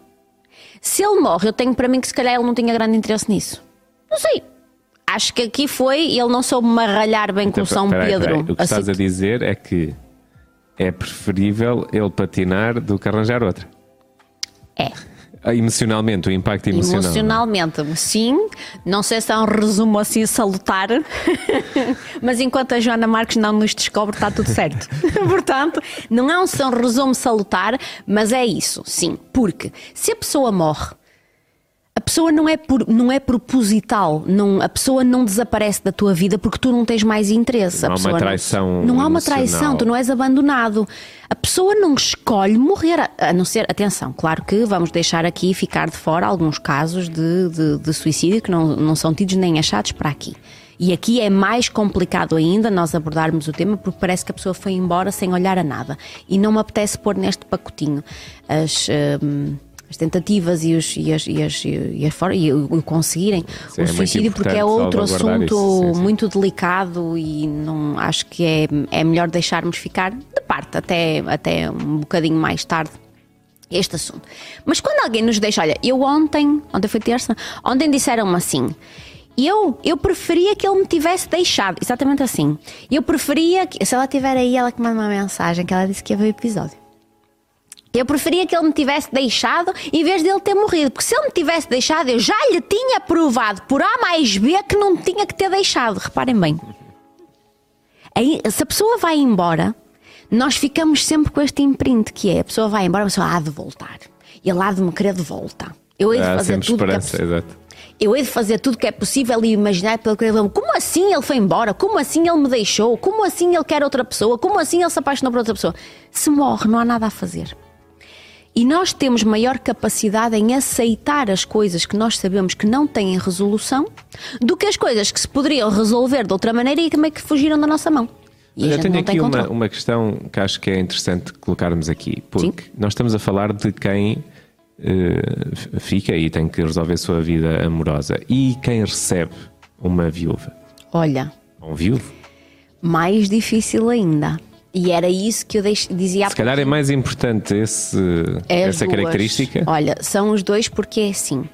[0.80, 3.30] Se ele morre, eu tenho para mim que se calhar ele não tinha grande interesse
[3.30, 3.62] nisso.
[4.10, 4.42] Não sei,
[5.16, 8.28] acho que aqui foi, ele não soube marralhar bem então, com São peraí, Pedro.
[8.28, 8.42] Peraí.
[8.42, 8.64] O que assim...
[8.64, 9.96] estás a dizer é que
[10.78, 13.68] é preferível ele patinar do que arranjar outra.
[14.78, 14.92] É.
[15.42, 17.02] Ah, emocionalmente, o impacto emocional.
[17.02, 18.50] Emocionalmente, sim.
[18.86, 20.90] Não sei se é um resumo assim salutar,
[22.22, 24.88] mas enquanto a Joana Marques não nos descobre, está tudo certo.
[25.30, 29.18] Portanto, não é um resumo salutar, mas é isso, sim.
[29.32, 30.94] Porque se a pessoa morre
[32.00, 36.14] a pessoa não é, por, não é proposital, não, a pessoa não desaparece da tua
[36.14, 37.86] vida porque tu não tens mais interesse.
[37.86, 38.68] Não há uma traição.
[38.68, 40.88] Não, não há uma traição, tu não és abandonado.
[41.30, 45.90] A pessoa não escolhe morrer, a não ser, atenção, claro que vamos deixar aqui ficar
[45.90, 49.92] de fora alguns casos de, de, de suicídio que não, não são tidos nem achados
[49.92, 50.38] para aqui.
[50.80, 54.54] E aqui é mais complicado ainda nós abordarmos o tema porque parece que a pessoa
[54.54, 55.98] foi embora sem olhar a nada.
[56.30, 58.02] E não me apetece pôr neste pacotinho
[58.48, 58.88] as.
[59.22, 59.58] Hum,
[59.90, 63.84] as tentativas e, os, e, as, e, as, e, as, e o conseguirem Sim, o
[63.84, 68.68] é suicídio, porque é outro assunto isso, sim, muito delicado e não acho que é,
[68.92, 72.92] é melhor deixarmos ficar de parte até, até um bocadinho mais tarde
[73.72, 74.22] este assunto.
[74.66, 78.74] Mas quando alguém nos deixa, olha, eu ontem, ontem foi terça, ontem disseram-me assim.
[79.38, 82.58] Eu, eu preferia que ele me tivesse deixado, exatamente assim.
[82.92, 86.04] Eu preferia que, se ela tiver aí, ela que manda uma mensagem que ela disse
[86.04, 86.79] que ia ver o episódio.
[87.92, 91.16] Eu preferia que ele me tivesse deixado em vez de ele ter morrido, porque se
[91.16, 94.96] ele me tivesse deixado, eu já lhe tinha provado por A mais B que não
[94.96, 95.98] tinha que ter deixado.
[95.98, 96.60] Reparem bem.
[98.16, 99.76] Aí, se a pessoa vai embora,
[100.30, 103.40] nós ficamos sempre com este imprint que é a pessoa vai embora, a pessoa há
[103.40, 103.98] de voltar.
[104.44, 105.76] E ele há de me querer de volta.
[105.98, 107.44] Eu hei de fazer tudo que é.
[108.00, 111.12] Eu hei de fazer tudo que é possível e imaginar pelo que ele Como assim
[111.12, 111.74] ele foi embora?
[111.74, 112.98] Como assim ele me deixou?
[112.98, 114.38] Como assim ele quer outra pessoa?
[114.38, 115.76] Como assim ele se apaixonou por outra pessoa?
[116.12, 117.58] Se morre, não há nada a fazer.
[118.60, 123.18] E nós temos maior capacidade em aceitar as coisas que nós sabemos que não têm
[123.18, 123.86] resolução
[124.42, 127.58] do que as coisas que se poderiam resolver de outra maneira e também que fugiram
[127.58, 128.10] da nossa mão.
[128.58, 132.64] E Eu tenho aqui uma, uma questão que acho que é interessante colocarmos aqui, porque
[132.64, 132.72] Sim.
[132.78, 134.22] nós estamos a falar de quem
[134.78, 139.32] uh, fica e tem que resolver a sua vida amorosa e quem recebe
[139.80, 140.52] uma viúva.
[140.92, 141.32] Olha.
[141.62, 142.12] Um viúvo.
[142.82, 144.38] Mais difícil ainda.
[144.74, 147.98] E era isso que eu dizia há Se calhar é mais importante esse,
[148.48, 148.98] é essa duas.
[148.98, 149.64] característica.
[149.66, 151.48] Olha, são os dois porque é assim.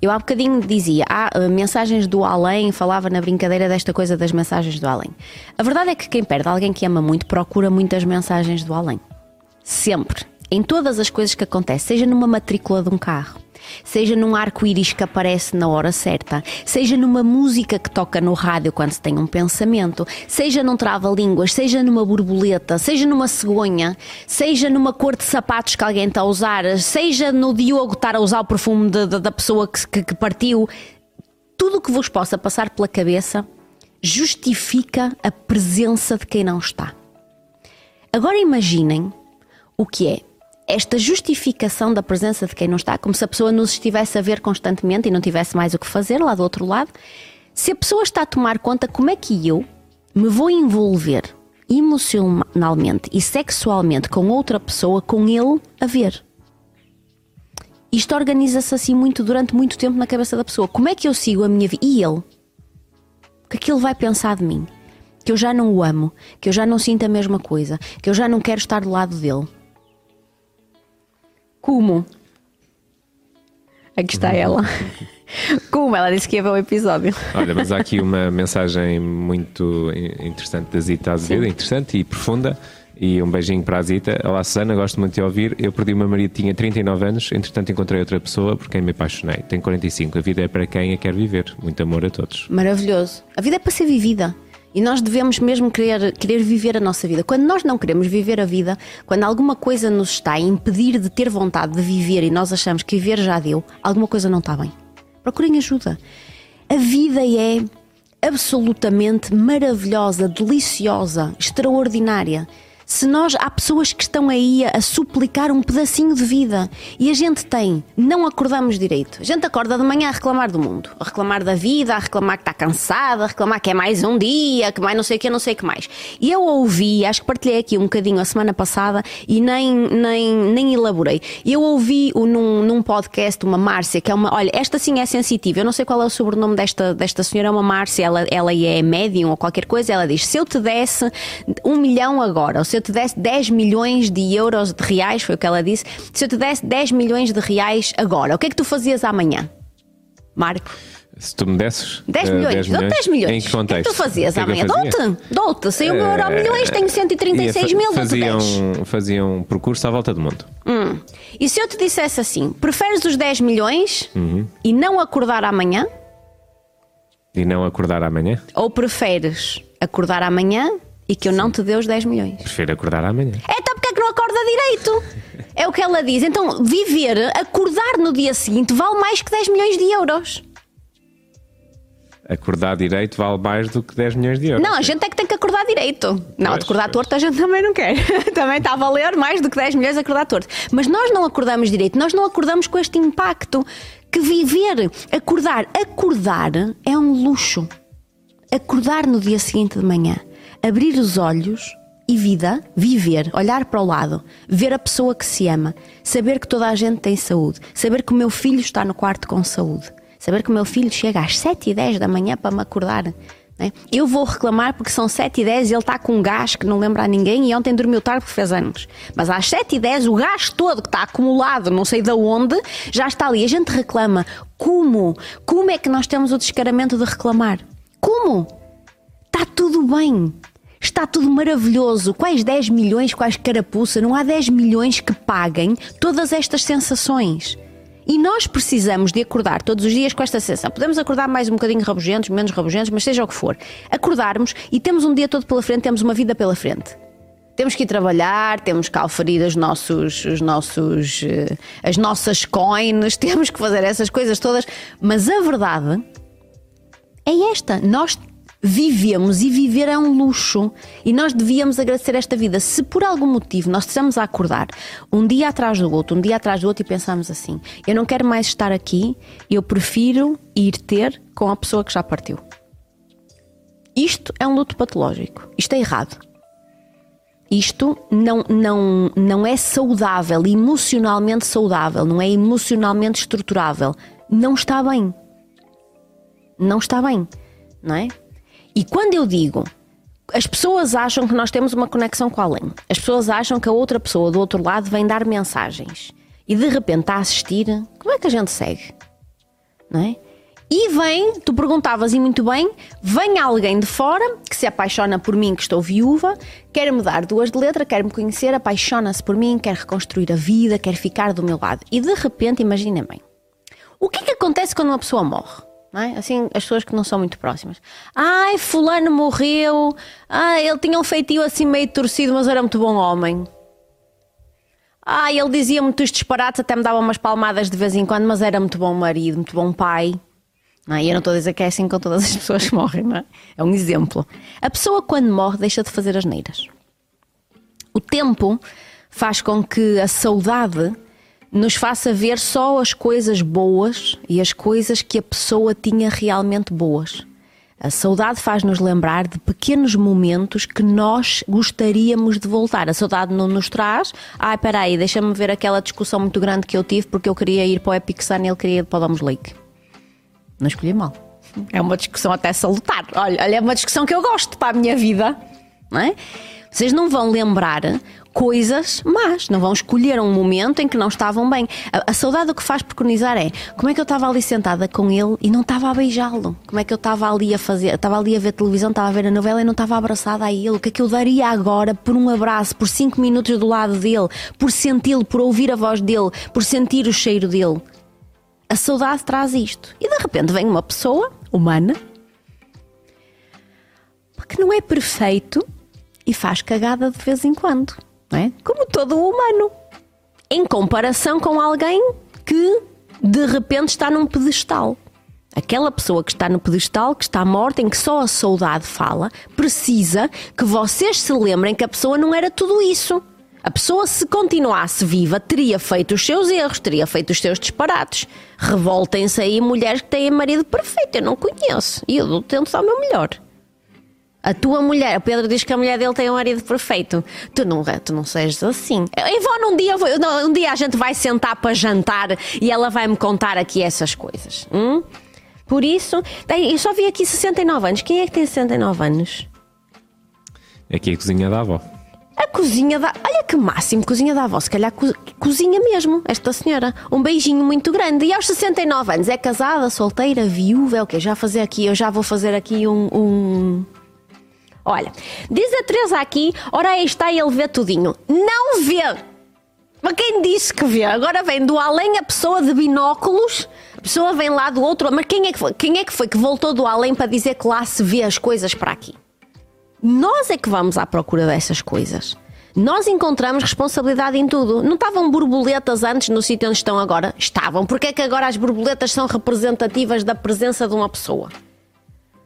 [0.00, 4.32] Eu há bocadinho dizia, há ah, mensagens do além, falava na brincadeira desta coisa das
[4.32, 5.10] mensagens do além.
[5.58, 9.00] A verdade é que quem perde alguém que ama muito procura muitas mensagens do além.
[9.62, 10.24] Sempre.
[10.54, 13.40] Em todas as coisas que acontecem, seja numa matrícula de um carro,
[13.82, 18.70] seja num arco-íris que aparece na hora certa, seja numa música que toca no rádio
[18.70, 23.96] quando se tem um pensamento, seja num trava-línguas, seja numa borboleta, seja numa cegonha,
[24.28, 28.20] seja numa cor de sapatos que alguém está a usar, seja no Diogo estar a
[28.20, 30.68] usar o perfume de, de, da pessoa que, que, que partiu,
[31.58, 33.44] tudo o que vos possa passar pela cabeça
[34.00, 36.94] justifica a presença de quem não está.
[38.12, 39.12] Agora imaginem
[39.76, 40.20] o que é
[40.66, 44.22] esta justificação da presença de quem não está, como se a pessoa nos estivesse a
[44.22, 46.90] ver constantemente e não tivesse mais o que fazer lá do outro lado.
[47.52, 49.64] Se a pessoa está a tomar conta, como é que eu
[50.14, 51.22] me vou envolver
[51.68, 56.24] emocionalmente e sexualmente com outra pessoa, com ele a ver?
[57.92, 60.66] Isto organiza-se assim muito durante muito tempo na cabeça da pessoa.
[60.66, 61.84] Como é que eu sigo a minha vida?
[61.84, 62.18] E ele?
[62.18, 64.66] O que é que ele vai pensar de mim?
[65.24, 68.10] Que eu já não o amo, que eu já não sinto a mesma coisa, que
[68.10, 69.46] eu já não quero estar do lado dele.
[71.64, 72.04] Como?
[73.96, 74.62] Aqui está ela.
[75.72, 77.14] Como ela disse que ia ver o episódio.
[77.34, 82.58] Olha, mas há aqui uma mensagem muito interessante da Zita Azevedo, interessante e profunda.
[83.00, 84.20] E um beijinho para a Zita.
[84.22, 85.56] Olá, Susana, gosto muito de ouvir.
[85.58, 88.90] Eu perdi o meu marido, tinha 39 anos, entretanto encontrei outra pessoa por quem me
[88.90, 89.38] apaixonei.
[89.48, 90.18] Tenho 45.
[90.18, 91.56] A vida é para quem a quer viver.
[91.62, 92.46] Muito amor a todos.
[92.50, 93.24] Maravilhoso.
[93.34, 94.36] A vida é para ser vivida.
[94.74, 97.22] E nós devemos mesmo querer, querer viver a nossa vida.
[97.22, 101.08] Quando nós não queremos viver a vida, quando alguma coisa nos está a impedir de
[101.08, 104.56] ter vontade de viver e nós achamos que viver já deu, alguma coisa não está
[104.56, 104.72] bem.
[105.22, 105.96] Procurem ajuda.
[106.68, 107.64] A vida é
[108.26, 112.48] absolutamente maravilhosa, deliciosa, extraordinária
[112.86, 117.14] se nós há pessoas que estão aí a, suplicar um pedacinho de vida e a
[117.14, 119.18] gente tem, não acordamos direito.
[119.20, 122.36] A gente acorda de manhã a reclamar do mundo, a reclamar da vida, a reclamar
[122.36, 125.20] que está cansada, a reclamar que é mais um dia, que mais não sei o
[125.20, 125.88] que, não sei o que mais.
[126.20, 130.34] E eu ouvi, acho que partilhei aqui um bocadinho a semana passada e nem, nem,
[130.34, 131.20] nem elaborei.
[131.44, 135.60] Eu ouvi num, num podcast uma Márcia, que é uma, olha, esta sim é sensitiva,
[135.60, 138.52] eu não sei qual é o sobrenome desta, desta senhora, é uma Márcia, ela, ela
[138.54, 141.10] é médium ou qualquer coisa, ela diz: se eu te desse
[141.64, 145.34] um milhão agora, ou se eu te desse 10 milhões de euros, de reais, foi
[145.34, 148.46] o que ela disse, se eu te desse 10 milhões de reais agora, o que
[148.46, 149.50] é que tu fazias amanhã?
[150.36, 150.70] Marco?
[151.16, 153.32] Se tu me desses 10 milhões, 10 milhões, 10 milhões.
[153.32, 153.80] Em que contexto?
[153.80, 154.66] O que, é tu fazias que amanhã?
[154.66, 155.70] Dou-te, dou-te.
[155.70, 158.38] Saiu o meu euro milhões, tenho 136 mil, faziam,
[158.84, 160.44] faziam um percurso à volta do mundo.
[160.66, 160.98] Hum.
[161.38, 164.44] E se eu te dissesse assim, preferes os 10 milhões uhum.
[164.64, 165.86] e não acordar amanhã?
[167.32, 168.42] E não acordar amanhã?
[168.54, 170.68] Ou preferes acordar amanhã
[171.08, 172.42] e que eu não te dê os 10 milhões.
[172.42, 173.32] Prefiro acordar amanhã.
[173.36, 175.24] Então porque é que não acorda direito?
[175.56, 176.24] É o que ela diz.
[176.24, 180.42] Então, viver, acordar no dia seguinte vale mais que 10 milhões de euros.
[182.28, 184.66] Acordar direito vale mais do que 10 milhões de euros.
[184.66, 186.20] Não, a gente é que tem que acordar direito.
[186.36, 186.92] Não, pois, acordar pois.
[186.92, 187.94] torto a gente também não quer.
[188.34, 190.48] também está a valer mais do que 10 milhões acordar torto.
[190.72, 193.64] Mas nós não acordamos direito, nós não acordamos com este impacto
[194.10, 196.50] que viver, acordar, acordar
[196.84, 197.68] é um luxo.
[198.50, 200.16] Acordar no dia seguinte de manhã
[200.66, 201.76] abrir os olhos
[202.08, 206.48] e vida, viver, olhar para o lado, ver a pessoa que se ama, saber que
[206.48, 209.92] toda a gente tem saúde, saber que o meu filho está no quarto com saúde,
[210.18, 213.04] saber que o meu filho chega às 7 e 10 da manhã para me acordar.
[213.58, 213.72] Né?
[213.92, 216.64] Eu vou reclamar porque são 7 e 10 e ele está com um gás que
[216.64, 218.88] não lembra a ninguém e ontem dormiu tarde porque fez anos.
[219.14, 222.58] Mas às 7 e 10 o gás todo que está acumulado, não sei de onde,
[222.90, 223.44] já está ali.
[223.44, 224.24] A gente reclama.
[224.56, 225.14] Como?
[225.44, 227.60] Como é que nós temos o descaramento de reclamar?
[228.00, 228.48] Como?
[229.26, 230.32] Está tudo bem.
[230.84, 232.12] Está tudo maravilhoso.
[232.12, 234.02] Quais 10 milhões, quais carapuça?
[234.02, 237.56] Não há 10 milhões que paguem todas estas sensações.
[238.06, 240.70] E nós precisamos de acordar todos os dias com esta sensação.
[240.70, 243.56] Podemos acordar mais um bocadinho rabugentos, menos rabugentos, mas seja o que for.
[243.90, 246.98] Acordarmos e temos um dia todo pela frente, temos uma vida pela frente.
[247.56, 253.16] Temos que ir trabalhar, temos que alferir os nossos, os nossos, eh, as nossas coins,
[253.16, 254.66] temos que fazer essas coisas todas.
[255.00, 256.04] Mas a verdade
[257.24, 258.18] é esta: nós
[258.66, 260.72] vivemos e viver é um luxo
[261.04, 262.58] e nós devíamos agradecer esta vida.
[262.58, 264.68] Se por algum motivo nós estamos a acordar
[265.12, 268.06] um dia atrás do outro, um dia atrás do outro e pensamos assim: eu não
[268.06, 269.14] quero mais estar aqui,
[269.50, 272.38] eu prefiro ir ter com a pessoa que já partiu.
[273.94, 275.46] Isto é um luto patológico.
[275.58, 276.18] Isto é errado.
[277.50, 283.94] Isto não, não, não é saudável, emocionalmente saudável, não é emocionalmente estruturável.
[284.28, 285.14] Não está bem.
[286.58, 287.28] Não está bem,
[287.82, 288.08] não é?
[288.74, 289.64] E quando eu digo
[290.32, 292.72] as pessoas acham que nós temos uma conexão com além.
[292.88, 296.12] As pessoas acham que a outra pessoa do outro lado vem dar mensagens.
[296.46, 297.66] E de repente está a assistir,
[297.98, 298.94] como é que a gente segue?
[299.90, 300.16] Não é?
[300.70, 302.70] E vem, tu perguntavas e muito bem,
[303.02, 306.36] vem alguém de fora que se apaixona por mim, que estou viúva,
[306.72, 310.36] quer me dar duas de letra, quer me conhecer, apaixona-se por mim, quer reconstruir a
[310.36, 311.84] vida, quer ficar do meu lado.
[311.92, 313.20] E de repente, imaginem bem,
[314.00, 315.62] o que é que acontece quando uma pessoa morre?
[315.94, 316.18] É?
[316.18, 317.80] Assim, as pessoas que não são muito próximas.
[318.14, 319.94] Ai, fulano morreu.
[320.28, 323.46] Ai, ele tinha um feitio assim meio torcido, mas era muito bom homem.
[325.06, 328.42] Ai, ele dizia muitos disparates, até me dava umas palmadas de vez em quando, mas
[328.42, 330.14] era muito bom marido, muito bom pai.
[330.86, 331.04] Não, é?
[331.04, 333.04] e eu não estou a dizer que é assim com todas as pessoas que morrem,
[333.04, 333.24] não é?
[333.56, 334.26] É um exemplo.
[334.60, 336.66] A pessoa, quando morre, deixa de fazer as neiras.
[337.92, 338.58] O tempo
[339.10, 340.92] faz com que a saudade
[341.54, 346.72] nos faça ver só as coisas boas e as coisas que a pessoa tinha realmente
[346.72, 347.24] boas.
[347.78, 352.88] A saudade faz-nos lembrar de pequenos momentos que nós gostaríamos de voltar.
[352.88, 354.12] A saudade não nos traz.
[354.36, 357.64] Ai, espera aí, deixa-me ver aquela discussão muito grande que eu tive porque eu queria
[357.64, 359.54] ir para o Epic Sun e ele queria ir para o Domus Lake.
[360.58, 361.12] Não escolhi mal.
[361.72, 363.06] É uma discussão até salutar.
[363.14, 365.36] Olha, olha, é uma discussão que eu gosto para a minha vida.
[365.90, 366.16] Não é?
[366.70, 367.82] Vocês não vão lembrar
[368.34, 371.68] coisas más, não vão escolher um momento em que não estavam bem.
[371.92, 374.88] A, a saudade o que faz preconizar é como é que eu estava ali sentada
[374.88, 376.56] com ele e não estava a beijá-lo?
[376.66, 379.12] Como é que eu estava ali a fazer, estava ali a ver televisão, estava a
[379.12, 380.70] ver a novela e não estava abraçada a ele?
[380.70, 383.96] O que é que eu daria agora por um abraço, por cinco minutos do lado
[383.96, 387.80] dele, por senti-lo, por ouvir a voz dele, por sentir o cheiro dele?
[388.68, 389.94] A saudade traz isto.
[390.00, 391.94] E de repente vem uma pessoa humana
[394.48, 395.64] que não é perfeito
[396.26, 397.94] e faz cagada de vez em quando
[398.34, 398.52] é?
[398.62, 399.70] Como todo humano.
[400.50, 402.12] Em comparação com alguém
[402.44, 402.82] que
[403.22, 404.96] de repente está num pedestal.
[405.56, 409.30] Aquela pessoa que está no pedestal, que está morta, em que só a saudade fala,
[409.56, 413.22] precisa que vocês se lembrem que a pessoa não era tudo isso.
[413.62, 418.28] A pessoa, se continuasse viva, teria feito os seus erros, teria feito os seus disparates.
[418.58, 422.02] Revoltem-se aí mulheres que têm marido perfeito, eu não conheço.
[422.06, 423.30] E eu tento dar o meu melhor.
[424.44, 427.24] A tua mulher, o Pedro diz que a mulher dele tem um marido perfeito.
[427.54, 429.06] Tu não, tu não sejas assim.
[429.16, 429.96] Ivone, um dia,
[430.44, 434.14] um dia a gente vai sentar para jantar e ela vai me contar aqui essas
[434.14, 434.68] coisas.
[434.70, 435.02] Hum?
[435.66, 438.02] Por isso, eu só vi aqui 69 anos.
[438.02, 439.48] Quem é que tem 69 anos?
[440.92, 441.80] Aqui é a cozinha da avó.
[442.36, 443.14] A cozinha da.
[443.26, 444.60] Olha que máximo, cozinha da avó.
[444.60, 445.06] Se calhar co...
[445.38, 446.94] cozinha mesmo, esta senhora.
[447.10, 448.26] Um beijinho muito grande.
[448.26, 451.18] E aos 69 anos é casada, solteira, viúva, é o quê?
[451.18, 453.84] Já fazer aqui, eu já vou fazer aqui um, um
[454.84, 455.10] Olha,
[455.50, 458.14] diz a Teresa aqui, ora aí está ele vê tudinho.
[458.28, 459.02] Não vê!
[460.02, 461.02] Mas quem disse que vê?
[461.04, 463.66] Agora vem do além a pessoa de binóculos,
[463.96, 465.10] a pessoa vem lá do outro.
[465.10, 467.54] Mas quem é que foi, quem é que, foi que voltou do além para dizer
[467.54, 469.14] que lá se vê as coisas para aqui?
[470.02, 472.36] Nós é que vamos à procura dessas coisas.
[472.76, 474.82] Nós encontramos responsabilidade em tudo.
[474.82, 477.34] Não estavam borboletas antes no sítio onde estão agora?
[477.38, 477.86] Estavam.
[477.86, 481.48] Porque é que agora as borboletas são representativas da presença de uma pessoa?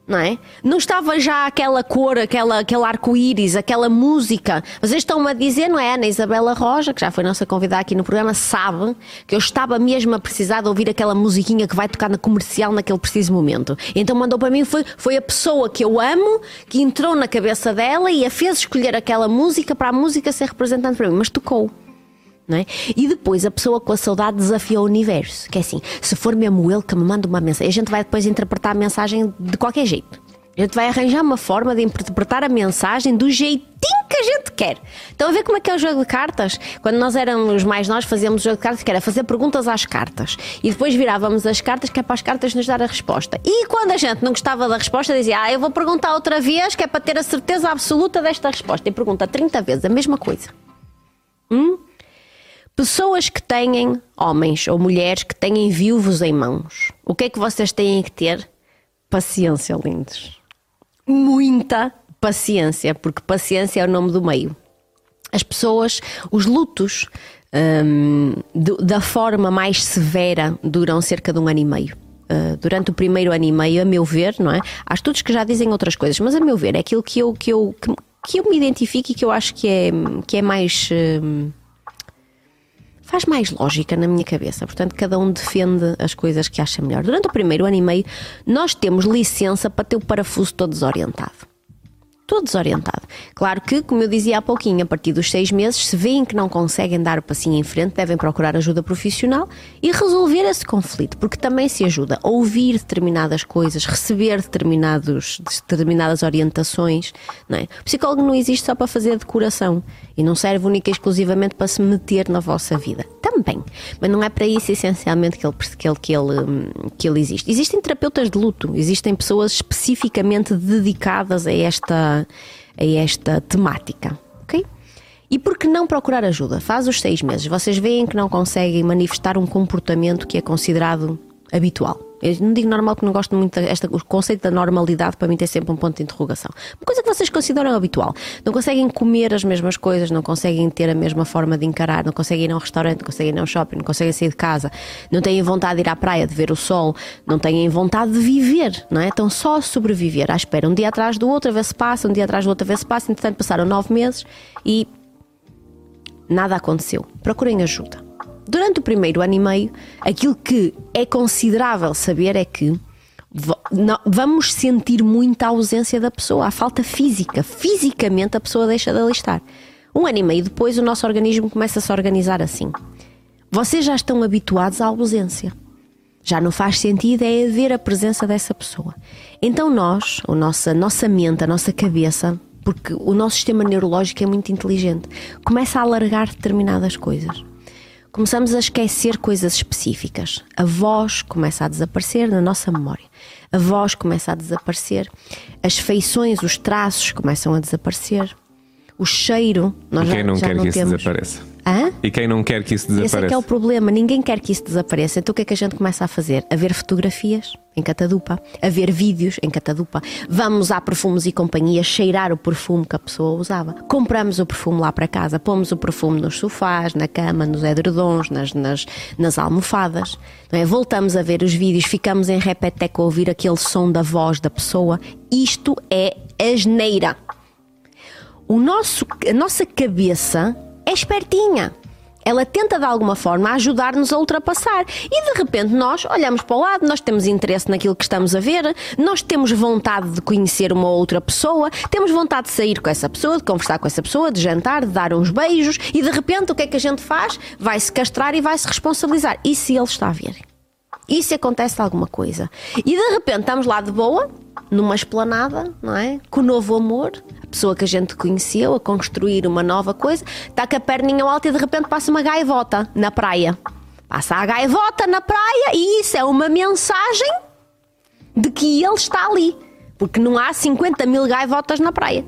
[0.09, 0.38] Não é?
[0.64, 4.64] Não estava já aquela cor, aquela, aquele arco-íris, aquela música.
[4.81, 5.94] Vocês estão-me a dizer, não é?
[5.94, 9.79] Ana Isabela Roja, que já foi nossa convidada aqui no programa, sabe que eu estava
[9.79, 13.77] mesmo a precisar de ouvir aquela musiquinha que vai tocar na comercial naquele preciso momento.
[13.94, 17.75] Então mandou para mim, foi, foi a pessoa que eu amo, que entrou na cabeça
[17.75, 21.29] dela e a fez escolher aquela música para a música ser representante para mim, mas
[21.29, 21.71] tocou.
[22.50, 22.64] É?
[22.96, 25.50] E depois a pessoa com a saudade desafia o universo.
[25.50, 28.02] Que é assim, se for mesmo ele que me manda uma mensagem, a gente vai
[28.02, 30.18] depois interpretar a mensagem de qualquer jeito.
[30.58, 34.52] A gente vai arranjar uma forma de interpretar a mensagem do jeitinho que a gente
[34.52, 34.76] quer.
[35.08, 36.58] Estão a ver como é que é o jogo de cartas?
[36.82, 39.87] Quando nós éramos mais nós, fazíamos o jogo de cartas que era fazer perguntas às
[39.87, 40.37] cartas.
[40.61, 43.40] E depois virávamos as cartas que é para as cartas nos dar a resposta.
[43.44, 46.74] E quando a gente não gostava da resposta, dizia, ah, eu vou perguntar outra vez,
[46.74, 48.88] que é para ter a certeza absoluta desta resposta.
[48.88, 50.48] E pergunta 30 vezes a mesma coisa.
[51.48, 51.78] Hum?
[52.79, 57.37] Pessoas que têm, homens ou mulheres que têm viúvos em mãos, o que é que
[57.37, 58.49] vocês têm que ter?
[59.11, 60.41] Paciência, lindos.
[61.05, 64.55] Muita paciência, porque paciência é o nome do meio.
[65.33, 67.07] As pessoas, os lutos,
[67.85, 71.97] hum, da forma mais severa, duram cerca de um ano e meio.
[72.31, 74.61] Uh, durante o primeiro ano e meio, a meu ver, não é?
[74.87, 77.33] Há estudos que já dizem outras coisas, mas a meu ver é aquilo que eu,
[77.33, 77.93] que eu, que,
[78.25, 79.91] que eu me identifico e que eu acho que é,
[80.29, 80.91] que é mais.
[80.93, 81.53] Uh,
[83.09, 84.66] faz mais lógica na minha cabeça.
[84.66, 87.03] Portanto, cada um defende as coisas que acha melhor.
[87.03, 88.05] Durante o primeiro ano e meio,
[88.47, 91.58] nós temos licença para ter o parafuso todo desorientado
[92.29, 93.09] todo desorientado.
[93.35, 96.37] Claro que, como eu dizia há pouquinho, a partir dos seis meses, se veem que
[96.37, 99.49] não conseguem dar o passinho em frente, devem procurar ajuda profissional
[99.83, 106.23] e resolver esse conflito, porque também se ajuda a ouvir determinadas coisas, receber determinados, determinadas
[106.23, 107.14] orientações.
[107.49, 107.62] Não é?
[107.62, 109.83] O psicólogo não existe só para fazer decoração
[110.14, 113.07] e não serve única e exclusivamente para se meter na vossa vida.
[113.23, 113.62] Também,
[114.01, 117.51] mas não é para isso essencialmente que ele, que ele, que ele, que ele existe.
[117.51, 122.17] Existem terapeutas de luto, existem pessoas especificamente dedicadas a esta
[122.76, 124.64] a esta temática, ok?
[125.31, 126.61] E por que não procurar ajuda?
[126.61, 131.18] Faz os seis meses, vocês veem que não conseguem manifestar um comportamento que é considerado
[131.52, 132.08] habitual.
[132.20, 135.37] Eu não digo normal porque não gosto muito desta, o conceito da normalidade para mim
[135.37, 136.50] tem sempre um ponto de interrogação.
[136.80, 138.12] Uma coisa que vocês consideram habitual.
[138.44, 142.12] Não conseguem comer as mesmas coisas, não conseguem ter a mesma forma de encarar, não
[142.12, 144.37] conseguem ir a um restaurante, não conseguem ir a um shopping, não conseguem sair de
[144.37, 144.70] casa,
[145.12, 148.18] não têm vontade de ir à praia, de ver o sol, não têm vontade de
[148.18, 149.08] viver, não é?
[149.08, 152.08] Estão só a sobreviver à espera, um dia atrás do outro, a ver se passa,
[152.08, 153.12] um dia atrás do outro, a ver se passa.
[153.12, 154.26] Entretanto, passaram nove meses
[154.66, 154.88] e
[156.28, 157.06] nada aconteceu.
[157.22, 158.08] Procurem ajuda.
[158.48, 162.80] Durante o primeiro ano e meio, aquilo que é considerável saber é que
[164.06, 167.42] vamos sentir muita ausência da pessoa, a falta física.
[167.42, 169.42] Fisicamente a pessoa deixa de alistar.
[169.94, 172.72] Um ano e meio depois, o nosso organismo começa a se organizar assim.
[173.50, 175.52] Vocês já estão habituados à ausência.
[176.22, 178.94] Já não faz sentido é haver a presença dessa pessoa.
[179.42, 184.26] Então nós, a nossa, nossa mente, a nossa cabeça, porque o nosso sistema neurológico é
[184.26, 185.06] muito inteligente.
[185.44, 187.44] Começa a alargar determinadas coisas.
[188.12, 190.42] Começamos a esquecer coisas específicas.
[190.57, 193.05] A voz começa a desaparecer na nossa memória.
[193.53, 195.09] A voz começa a desaparecer.
[195.62, 198.35] As feições, os traços começam a desaparecer.
[198.99, 200.92] O cheiro, nós e quem já, não já quer não que temos.
[200.94, 201.42] isso desapareça?
[201.66, 201.92] Hã?
[202.03, 203.16] E quem não quer que isso desapareça?
[203.16, 205.18] Esse é que é o problema, ninguém quer que isso desapareça.
[205.18, 206.44] Então o que é que a gente começa a fazer?
[206.51, 210.03] A ver fotografias em catadupa, a ver vídeos em catadupa.
[210.29, 213.72] Vamos a perfumes e companhia cheirar o perfume que a pessoa usava.
[213.89, 218.30] Compramos o perfume lá para casa, pomos o perfume nos sofás, na cama, nos edredons,
[218.30, 218.85] nas, nas,
[219.16, 220.18] nas almofadas.
[220.51, 220.64] É?
[220.64, 224.51] Voltamos a ver os vídeos, ficamos em repeteco a ouvir aquele som da voz da
[224.51, 224.99] pessoa.
[225.30, 227.16] Isto é asneira.
[228.49, 230.57] O nosso, a nossa cabeça
[230.89, 231.74] é espertinha.
[232.24, 234.84] Ela tenta de alguma forma ajudar-nos a ultrapassar.
[235.05, 238.41] E de repente nós olhamos para o lado, nós temos interesse naquilo que estamos a
[238.41, 243.09] ver, nós temos vontade de conhecer uma outra pessoa, temos vontade de sair com essa
[243.09, 246.53] pessoa, de conversar com essa pessoa, de jantar, de dar uns beijos e de repente
[246.53, 247.39] o que é que a gente faz?
[247.59, 249.39] Vai se castrar e vai se responsabilizar.
[249.45, 250.36] E se ele está a ver?
[251.07, 252.51] E se acontece alguma coisa?
[252.78, 254.30] E de repente estamos lá de boa,
[254.70, 256.20] numa esplanada, não é?
[256.30, 257.12] Com o novo amor,
[257.51, 261.49] pessoa que a gente conheceu, a construir uma nova coisa, está com a perninha alta
[261.49, 263.59] e de repente passa uma gaivota na praia.
[264.09, 267.32] Passa a gaivota na praia e isso é uma mensagem
[268.34, 269.57] de que ele está ali.
[269.99, 272.24] Porque não há 50 mil gaivotas na praia.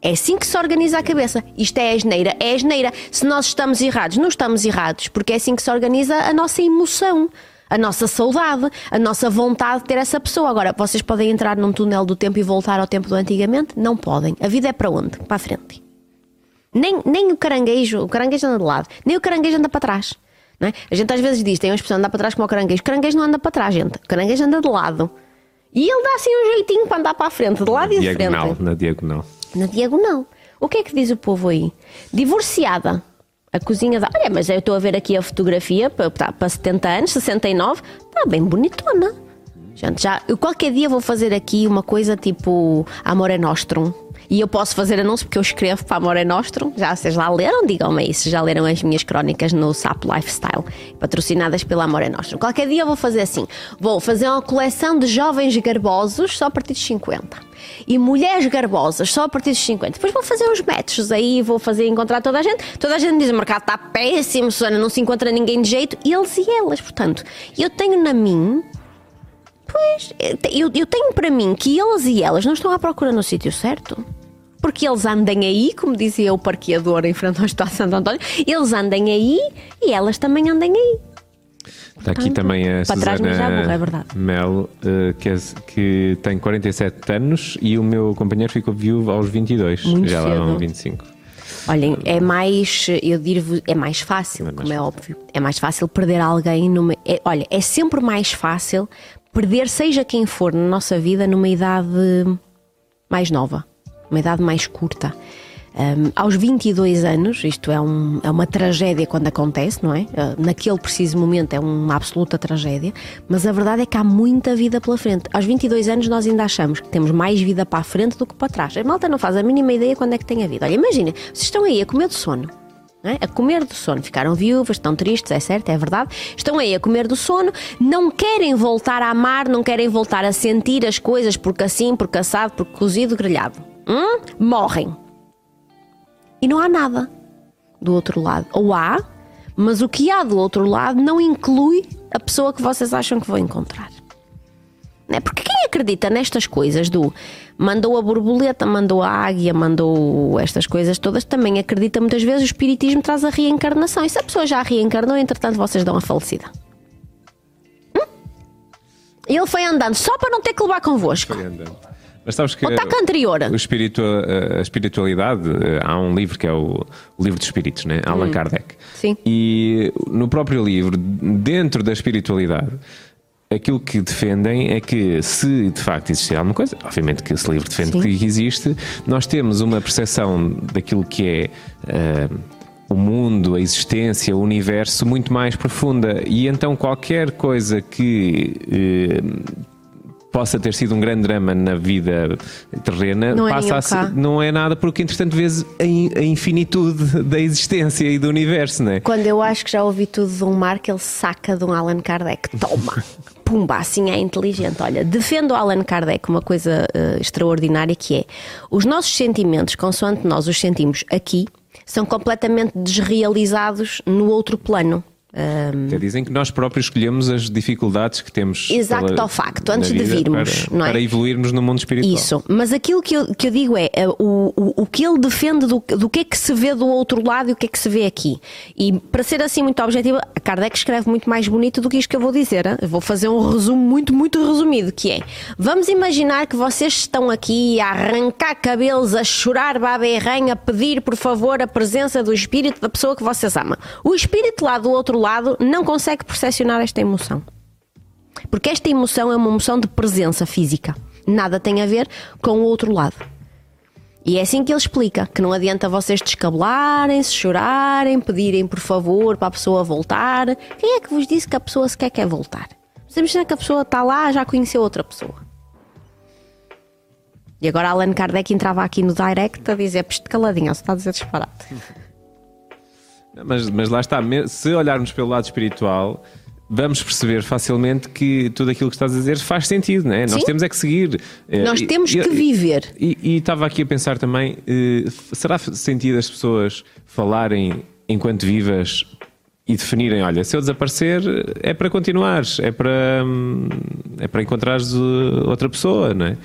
[0.00, 1.42] É assim que se organiza a cabeça.
[1.56, 2.92] Isto é asneira, é asneira.
[3.10, 6.62] Se nós estamos errados, não estamos errados, porque é assim que se organiza a nossa
[6.62, 7.28] emoção
[7.68, 10.50] a nossa saudade, a nossa vontade de ter essa pessoa.
[10.50, 13.74] Agora, vocês podem entrar num túnel do tempo e voltar ao tempo do antigamente?
[13.76, 14.36] Não podem.
[14.40, 15.18] A vida é para onde?
[15.18, 15.82] Para a frente.
[16.72, 20.14] Nem, nem o caranguejo, o caranguejo anda de lado, nem o caranguejo anda para trás.
[20.60, 20.72] Não é?
[20.90, 22.80] A gente às vezes diz, tem uma expressão, anda para trás como o caranguejo.
[22.80, 23.96] O caranguejo não anda para trás, gente.
[23.96, 25.10] O caranguejo anda de lado.
[25.72, 28.00] E ele dá assim um jeitinho para andar para a frente, de lado na e
[28.00, 28.30] de frente.
[28.60, 29.26] Na diagonal.
[29.54, 30.26] Na diagonal.
[30.58, 31.72] O que é que diz o povo aí?
[32.12, 33.02] Divorciada.
[33.56, 34.10] A cozinha da.
[34.14, 38.26] Olha, mas eu estou a ver aqui a fotografia para, para 70 anos, 69, está
[38.28, 39.14] bem bonitona.
[39.74, 43.92] Gente, já, eu qualquer dia vou fazer aqui uma coisa tipo Amore Nostrum.
[44.28, 46.72] E eu posso fazer anúncio porque eu escrevo para Amore Nostrum.
[46.76, 47.66] Já vocês lá leram?
[47.66, 50.64] Digam-me se já leram as minhas crónicas no SAP Lifestyle,
[50.98, 52.38] patrocinadas pela Amore Nostrum.
[52.38, 53.46] Qualquer dia eu vou fazer assim.
[53.78, 57.46] Vou fazer uma coleção de jovens garbosos só a partir de 50
[57.86, 59.92] e mulheres garbosas só a partir dos 50.
[59.92, 62.78] Depois vou fazer uns metros aí, vou fazer encontrar toda a gente.
[62.78, 65.96] Toda a gente diz: o mercado está péssimo, Susana, não se encontra ninguém de jeito.
[66.04, 67.24] Eles e elas, portanto,
[67.58, 68.62] eu tenho na mim.
[69.76, 70.12] Pois,
[70.50, 73.52] eu, eu tenho para mim que eles e elas não estão à procura no sítio
[73.52, 74.02] certo
[74.60, 78.20] porque eles andem aí, como dizia o parqueador em frente ao Estado de Santo António,
[78.44, 79.38] eles andem aí
[79.80, 80.98] e elas também andem aí.
[81.98, 84.06] Está aqui também a Susana burro, é verdade.
[84.16, 89.28] Mel, uh, que, é, que tem 47 anos e o meu companheiro ficou viúvo aos
[89.28, 89.84] 22.
[89.84, 91.04] Muito já lá vão 25.
[91.68, 95.16] Olhem, é mais, eu digo é mais fácil, é mais como é óbvio.
[95.32, 96.94] É mais fácil perder alguém numa.
[97.04, 98.88] É, olha, é sempre mais fácil
[99.36, 101.86] perder, seja quem for na nossa vida, numa idade
[103.06, 103.66] mais nova,
[104.10, 105.14] uma idade mais curta.
[105.78, 110.00] Um, aos 22 anos, isto é, um, é, uma tragédia quando acontece, não é?
[110.04, 112.94] Uh, naquele preciso momento é uma absoluta tragédia,
[113.28, 115.24] mas a verdade é que há muita vida pela frente.
[115.30, 118.34] Aos 22 anos nós ainda achamos que temos mais vida para a frente do que
[118.34, 118.74] para trás.
[118.74, 120.64] A malta não faz a mínima ideia quando é que tem a vida.
[120.64, 122.48] Olha, imagina, vocês estão aí a comer do sono.
[123.06, 123.18] É?
[123.20, 126.14] A comer do sono, ficaram viúvas, estão tristes, é certo, é verdade.
[126.36, 130.32] Estão aí a comer do sono, não querem voltar a amar, não querem voltar a
[130.32, 133.58] sentir as coisas porque assim, porque assado, porque cozido, grelhado.
[133.88, 134.20] Hum?
[134.38, 134.94] Morrem
[136.40, 137.10] e não há nada
[137.80, 138.46] do outro lado.
[138.52, 139.02] Ou há,
[139.56, 143.26] mas o que há do outro lado não inclui a pessoa que vocês acham que
[143.26, 143.90] vão encontrar.
[145.08, 145.20] Não é?
[145.20, 147.12] Porque quem acredita nestas coisas do
[147.58, 152.44] mandou a borboleta, mandou a águia, mandou estas coisas todas, também acredita muitas vezes o
[152.44, 154.04] espiritismo traz a reencarnação.
[154.04, 156.44] E se a pessoa já reencarnou, entretanto vocês dão a falecida.
[157.96, 158.06] Hum?
[159.26, 161.34] Ele foi andando só para não ter que levar convosco.
[161.34, 161.76] Foi andando.
[162.26, 162.66] Mas sabes que.
[162.66, 163.40] Ou anterior.
[163.52, 165.48] O espiritu, a espiritualidade,
[165.80, 166.84] há um livro que é o,
[167.16, 168.02] o livro dos espíritos, né?
[168.04, 168.30] Allan hum.
[168.32, 168.74] Kardec.
[168.94, 169.16] Sim.
[169.24, 172.72] E no próprio livro, dentro da espiritualidade,
[173.50, 177.68] aquilo que defendem é que se de facto existir alguma coisa, obviamente que esse livro
[177.68, 178.00] defende Sim.
[178.00, 178.76] que existe,
[179.06, 182.30] nós temos uma percepção daquilo que é.
[182.30, 182.56] Uh,
[182.88, 189.66] o mundo, a existência, o universo muito mais profunda e então qualquer coisa que uh,
[190.36, 192.36] possa ter sido um grande drama na vida
[192.84, 197.22] terrena, não é passa a ser, não é nada porque entretanto vês a, a, infinitude
[197.24, 199.00] da existência e do universo, não é?
[199.00, 201.72] Quando eu acho que já ouvi tudo de um mar que ele saca de um
[201.72, 203.02] Allan Kardec, toma!
[203.46, 204.82] Pumba, assim é inteligente.
[204.82, 208.24] Olha, defendo Allan Kardec uma coisa uh, extraordinária que é
[208.70, 211.46] os nossos sentimentos, consoante nós os sentimos aqui,
[211.86, 215.02] são completamente desrealizados no outro plano.
[215.36, 215.86] Um...
[215.88, 218.70] Até dizem que nós próprios escolhemos as dificuldades que temos.
[218.70, 220.90] Exato ao facto, antes de virmos, para, não é?
[220.90, 222.14] Para evoluirmos no mundo espiritual.
[222.14, 225.18] Isso, mas aquilo que eu, que eu digo é eh, o, o, o que ele
[225.18, 227.68] defende do, do que é que se vê do outro lado e o que é
[227.68, 228.40] que se vê aqui.
[228.74, 232.08] E para ser assim muito objetivo, a Kardec escreve muito mais bonito do que isto
[232.08, 232.66] que eu vou dizer.
[232.66, 232.78] Hein?
[232.80, 235.20] Eu vou fazer um resumo muito, muito resumido, que é
[235.58, 240.56] vamos imaginar que vocês estão aqui a arrancar cabelos, a chorar baba e ranha, a
[240.56, 243.76] pedir por favor a presença do espírito da pessoa que vocês amam.
[244.02, 247.42] O espírito lá do outro lado lado não consegue percepcionar esta emoção.
[248.48, 250.94] Porque esta emoção é uma emoção de presença física.
[251.26, 252.08] Nada tem a ver
[252.40, 253.16] com o outro lado.
[254.24, 259.36] E é assim que ele explica: que não adianta vocês descabelarem-se, chorarem, pedirem por favor
[259.36, 260.54] para a pessoa voltar.
[260.78, 262.68] Quem é que vos disse que a pessoa sequer quer voltar?
[263.08, 265.34] Você imagina que a pessoa está lá, já conheceu outra pessoa.
[267.60, 270.96] E agora Allan Kardec entrava aqui no direct a dizer: peste caladinho, você está a
[270.96, 271.66] dizer disparate.
[273.44, 276.24] Mas, mas lá está, se olharmos pelo lado espiritual,
[276.68, 280.26] vamos perceber facilmente que tudo aquilo que estás a dizer faz sentido, não é?
[280.26, 281.20] Nós temos é que seguir.
[281.48, 282.94] Eh, Nós temos e, que viver.
[282.98, 289.04] E, e, estava aqui a pensar também: eh, será sentido as pessoas falarem enquanto vivas
[289.68, 291.22] e definirem, olha, se eu desaparecer
[291.60, 293.68] é para continuares, é para, hum,
[294.20, 296.36] é para encontrares outra pessoa, não é?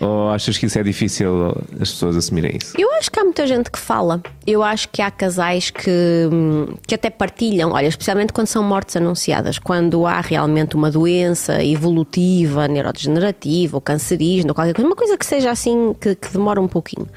[0.00, 1.48] Ou achas que isso é difícil
[1.80, 2.80] as pessoas assumirem isso?
[2.80, 4.22] Eu acho que há muita gente que fala.
[4.46, 5.90] Eu acho que há casais que,
[6.32, 11.62] hum, que até partilham, olha, especialmente quando são mortes anunciadas, quando há realmente uma doença
[11.62, 16.60] evolutiva, neurodegenerativa ou cancerígena ou qualquer coisa, uma coisa que seja assim, que, que demora
[16.60, 17.08] um pouquinho.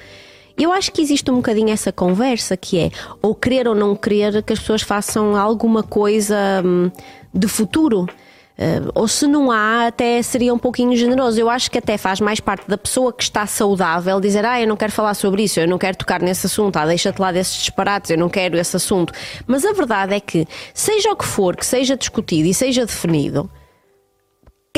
[0.57, 2.91] Eu acho que existe um bocadinho essa conversa que é
[3.21, 6.91] ou querer ou não querer que as pessoas façam alguma coisa hum,
[7.33, 8.07] de futuro.
[8.55, 11.39] Uh, ou se não há, até seria um pouquinho generoso.
[11.39, 14.67] Eu acho que até faz mais parte da pessoa que está saudável dizer: Ah, eu
[14.67, 17.55] não quero falar sobre isso, eu não quero tocar nesse assunto, ah, deixa-te lá desses
[17.55, 19.11] disparates, eu não quero esse assunto.
[19.47, 23.49] Mas a verdade é que, seja o que for que seja discutido e seja definido,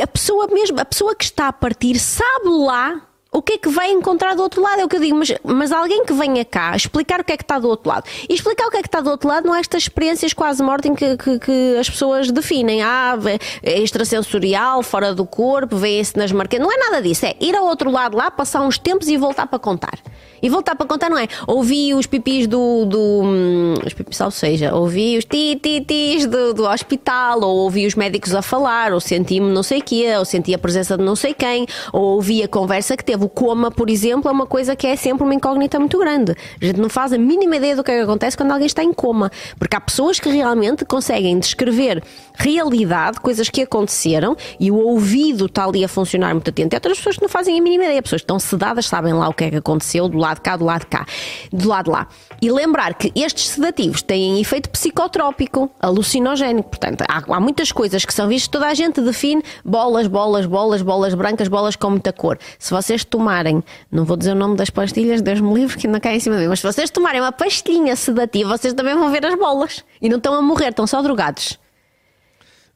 [0.01, 3.01] a pessoa mesmo, a pessoa que está a partir sabe lá
[3.35, 4.79] o que é que vai encontrar do outro lado?
[4.79, 7.37] É o que eu digo, mas, mas alguém que venha cá explicar o que é
[7.37, 8.05] que está do outro lado.
[8.29, 10.63] E explicar o que é que está do outro lado não é estas experiências quase
[10.63, 12.81] morte em que, que, que as pessoas definem.
[12.81, 13.17] Ah,
[13.61, 16.61] é extrasensorial, fora do corpo, vê-se nas marcas.
[16.61, 17.25] Não é nada disso.
[17.25, 19.99] É ir ao outro lado lá, passar uns tempos e voltar para contar.
[20.45, 22.85] E voltar para contar não é ouvi os pipis do.
[22.85, 27.95] do hum, os pipis, ou seja, ouvi os tititis do, do hospital, ou ouvi os
[27.95, 31.15] médicos a falar, ou senti-me não sei o quê, ou senti a presença de não
[31.15, 34.75] sei quem, ou ouvi a conversa que teve o coma, por exemplo, é uma coisa
[34.75, 36.35] que é sempre uma incógnita muito grande.
[36.61, 38.83] A gente não faz a mínima ideia do que, é que acontece quando alguém está
[38.83, 39.31] em coma.
[39.57, 42.03] Porque há pessoas que realmente conseguem descrever
[42.35, 46.75] realidade, coisas que aconteceram, e o ouvido está ali a funcionar muito atento.
[46.75, 48.03] E outras pessoas que não fazem a mínima ideia.
[48.03, 50.55] Pessoas que estão sedadas sabem lá o que é que aconteceu, do lado de cá,
[50.55, 51.05] do lado de cá,
[51.51, 52.07] do lado de lá.
[52.41, 56.69] E lembrar que estes sedativos têm efeito psicotrópico, alucinogénico.
[56.69, 60.81] Portanto, há, há muitas coisas que são vistas, toda a gente define bolas, bolas, bolas,
[60.81, 62.37] bolas brancas, bolas com muita cor.
[62.59, 65.99] Se vocês tomarem, não vou dizer o nome das pastilhas, Deus me livre que ainda
[65.99, 69.09] cai em cima de mim, mas se vocês tomarem uma pastilhinha sedativa, vocês também vão
[69.09, 69.83] ver as bolas.
[70.01, 71.57] E não estão a morrer, estão só drogados.